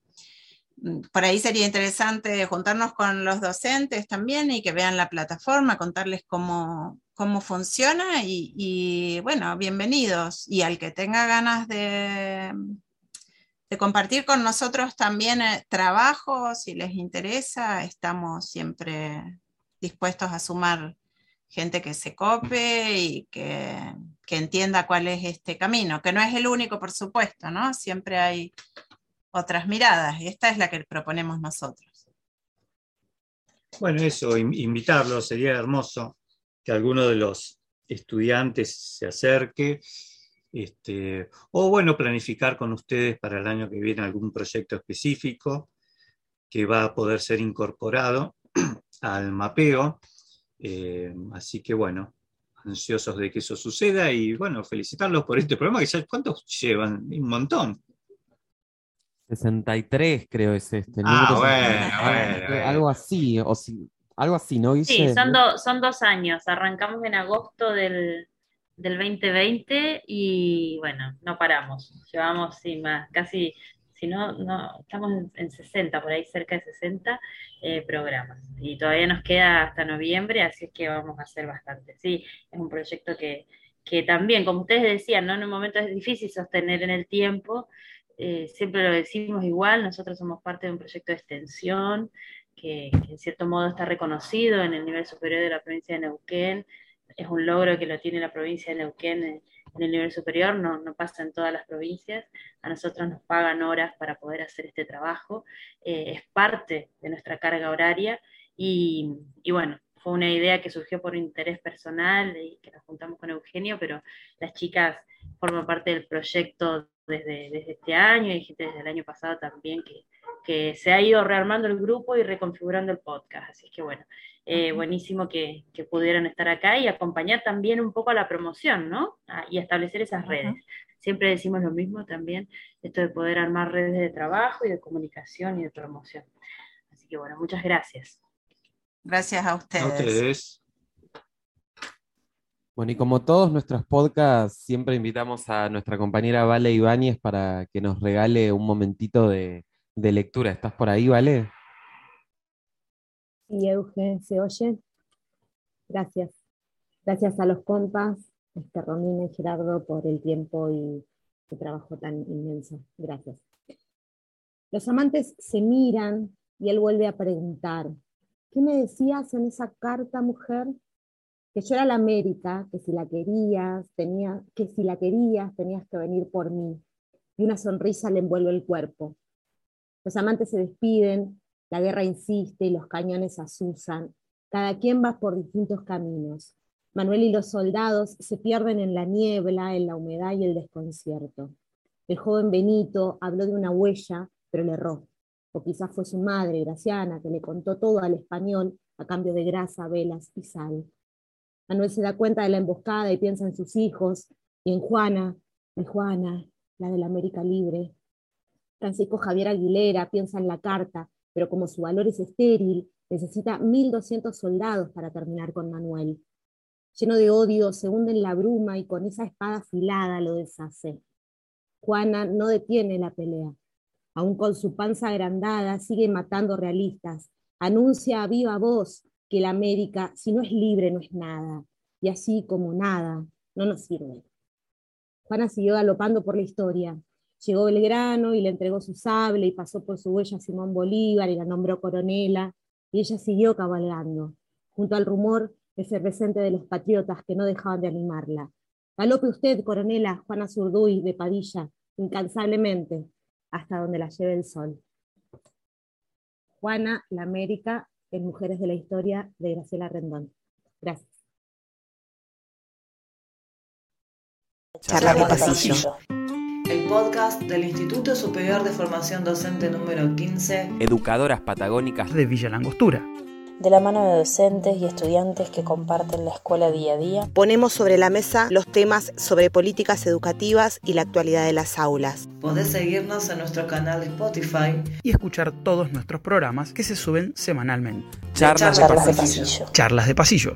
[1.12, 6.23] por ahí sería interesante juntarnos con los docentes también y que vean la plataforma, contarles
[6.27, 10.49] cómo, cómo funciona y, bueno, bienvenidos.
[10.49, 12.53] Y al que tenga ganas de,
[13.68, 19.41] de compartir con nosotros también eh, trabajo, si les interesa, estamos siempre
[19.81, 20.97] dispuestos a sumar
[21.51, 23.76] gente que se cope y que,
[24.24, 27.74] que entienda cuál es este camino, que no es el único, por supuesto, ¿no?
[27.74, 28.53] Siempre hay
[29.32, 32.07] otras miradas y esta es la que proponemos nosotros.
[33.78, 36.16] Bueno, eso, invitarlo, sería hermoso
[36.64, 39.80] que alguno de los estudiantes se acerque,
[40.53, 45.70] este, o bueno, planificar con ustedes para el año que viene algún proyecto específico
[46.48, 48.36] que va a poder ser incorporado
[49.01, 50.01] al mapeo.
[50.62, 52.14] Eh, así que bueno,
[52.64, 57.06] ansiosos de que eso suceda y bueno, felicitarlos por este programa que ya, ¿cuántos llevan?
[57.11, 57.82] Un montón.
[59.28, 61.02] 63 creo es este.
[61.04, 64.74] Ah, bueno, bueno, Algo así, o si, algo así, ¿no?
[64.84, 66.42] Sí, son, son dos años.
[66.46, 68.28] Arrancamos en agosto del,
[68.76, 71.92] del 2020 y bueno, no paramos.
[72.12, 73.54] Llevamos sí, más, casi,
[74.01, 77.20] si no, no, estamos en 60, por ahí cerca de 60
[77.61, 78.38] eh, programas.
[78.59, 81.94] Y todavía nos queda hasta noviembre, así es que vamos a hacer bastante.
[81.98, 83.46] Sí, es un proyecto que,
[83.84, 85.34] que también, como ustedes decían, ¿no?
[85.34, 87.68] en un momento es difícil sostener en el tiempo,
[88.16, 92.11] eh, siempre lo decimos igual, nosotros somos parte de un proyecto de extensión
[92.57, 96.66] que, en cierto modo está reconocido en el nivel superior de la provincia de Neuquén,
[97.16, 99.42] es un logro que lo tiene la provincia de Neuquén
[99.74, 102.24] en, el nivel superior, no, no, pasa en todas las provincias,
[102.62, 105.44] a nosotros nos pagan horas para poder hacer este trabajo,
[105.84, 108.20] eh, es parte de nuestra carga horaria
[108.56, 113.18] y, y bueno, fue una idea que surgió por interés personal y que nos juntamos
[113.18, 114.02] con Eugenio, pero
[114.38, 114.96] las chicas
[115.38, 120.04] forman parte del proyecto desde, este año y gente desde el año pasado también que,
[120.44, 123.50] que, se ha ido rearmando el grupo y reconfigurando el podcast.
[123.50, 124.04] Así que bueno,
[124.47, 128.88] eh, buenísimo que, que, pudieran estar acá y acompañar también un poco a la promoción,
[128.88, 129.18] ¿no?
[129.51, 130.55] Y establecer esas redes.
[130.99, 132.49] Siempre decimos lo mismo también,
[132.82, 136.24] esto de poder armar redes de trabajo y de comunicación y de promoción.
[136.91, 138.20] Así que bueno, muchas gracias.
[139.03, 139.84] Gracias a ustedes.
[139.84, 140.62] A ustedes.
[142.76, 147.80] Bueno, y como todos nuestros podcasts, siempre invitamos a nuestra compañera Vale Ibáñez para que
[147.80, 149.64] nos regale un momentito de,
[149.97, 150.51] lectura.
[150.51, 151.51] ¿Estás por ahí, Vale?
[153.51, 154.78] Sí, Euge, ¿se oye?
[155.88, 156.30] Gracias.
[157.05, 158.16] Gracias a los compas,
[158.55, 161.05] este, Romina y Gerardo, por el tiempo y
[161.51, 162.78] el trabajo tan inmenso.
[162.96, 163.40] Gracias.
[164.70, 167.90] Los amantes se miran y él vuelve a preguntar,
[168.53, 170.68] ¿qué me decías en esa carta, mujer?
[171.53, 175.84] que yo era la América, que si la querías, tenía, que si la querías tenías
[175.88, 176.80] que venir por mí.
[177.36, 179.16] Y una sonrisa le envuelve el cuerpo.
[180.05, 181.39] Los amantes se despiden,
[181.71, 184.14] la guerra insiste y los cañones asusan.
[184.51, 186.57] Cada quien va por distintos caminos.
[186.93, 191.51] Manuel y los soldados se pierden en la niebla, en la humedad y el desconcierto.
[192.09, 195.07] El joven Benito habló de una huella, pero le erró.
[195.53, 199.45] O quizás fue su madre, Graciana, que le contó todo al español a cambio de
[199.45, 200.85] grasa, velas y sal.
[201.68, 204.27] Manuel se da cuenta de la emboscada y piensa en sus hijos
[204.64, 205.37] y en Juana,
[205.77, 206.45] en Juana,
[206.79, 207.95] la de la América Libre.
[208.81, 214.33] Francisco Javier Aguilera piensa en la carta, pero como su valor es estéril, necesita 1.200
[214.33, 216.22] soldados para terminar con Manuel.
[216.99, 221.01] Lleno de odio, se hunde en la bruma y con esa espada afilada lo deshace.
[221.81, 223.55] Juana no detiene la pelea.
[224.14, 227.31] Aún con su panza agrandada, sigue matando realistas.
[227.59, 231.64] Anuncia a viva voz que la América, si no es libre, no es nada,
[232.01, 233.24] y así como nada,
[233.55, 234.22] no nos sirve.
[235.22, 237.01] Juana siguió galopando por la historia.
[237.47, 241.36] Llegó Belgrano y le entregó su sable y pasó por su huella Simón Bolívar y
[241.36, 242.55] la nombró coronela,
[242.93, 244.34] y ella siguió cabalgando,
[244.72, 248.51] junto al rumor efervescente de los patriotas que no dejaban de animarla.
[248.97, 253.07] Galope usted, coronela Juana Zurduy de Padilla, incansablemente,
[253.51, 254.82] hasta donde la lleve el sol.
[256.61, 260.34] Juana, la América, en Mujeres de la Historia de Graciela Rendón.
[260.82, 261.09] Gracias.
[264.80, 265.97] Charla de pasillo.
[266.91, 270.70] Podcast del Instituto Superior de Formación Docente número 15.
[270.80, 273.07] Educadoras Patagónicas de Villa Langostura
[273.61, 277.28] de la mano de docentes y estudiantes que comparten la escuela día a día.
[277.32, 282.26] Ponemos sobre la mesa los temas sobre políticas educativas y la actualidad de las aulas.
[282.41, 287.34] Podés seguirnos en nuestro canal de Spotify y escuchar todos nuestros programas que se suben
[287.36, 288.18] semanalmente.
[288.32, 289.66] Charlas, de, pasillo.
[289.72, 290.49] Charlas de pasillo.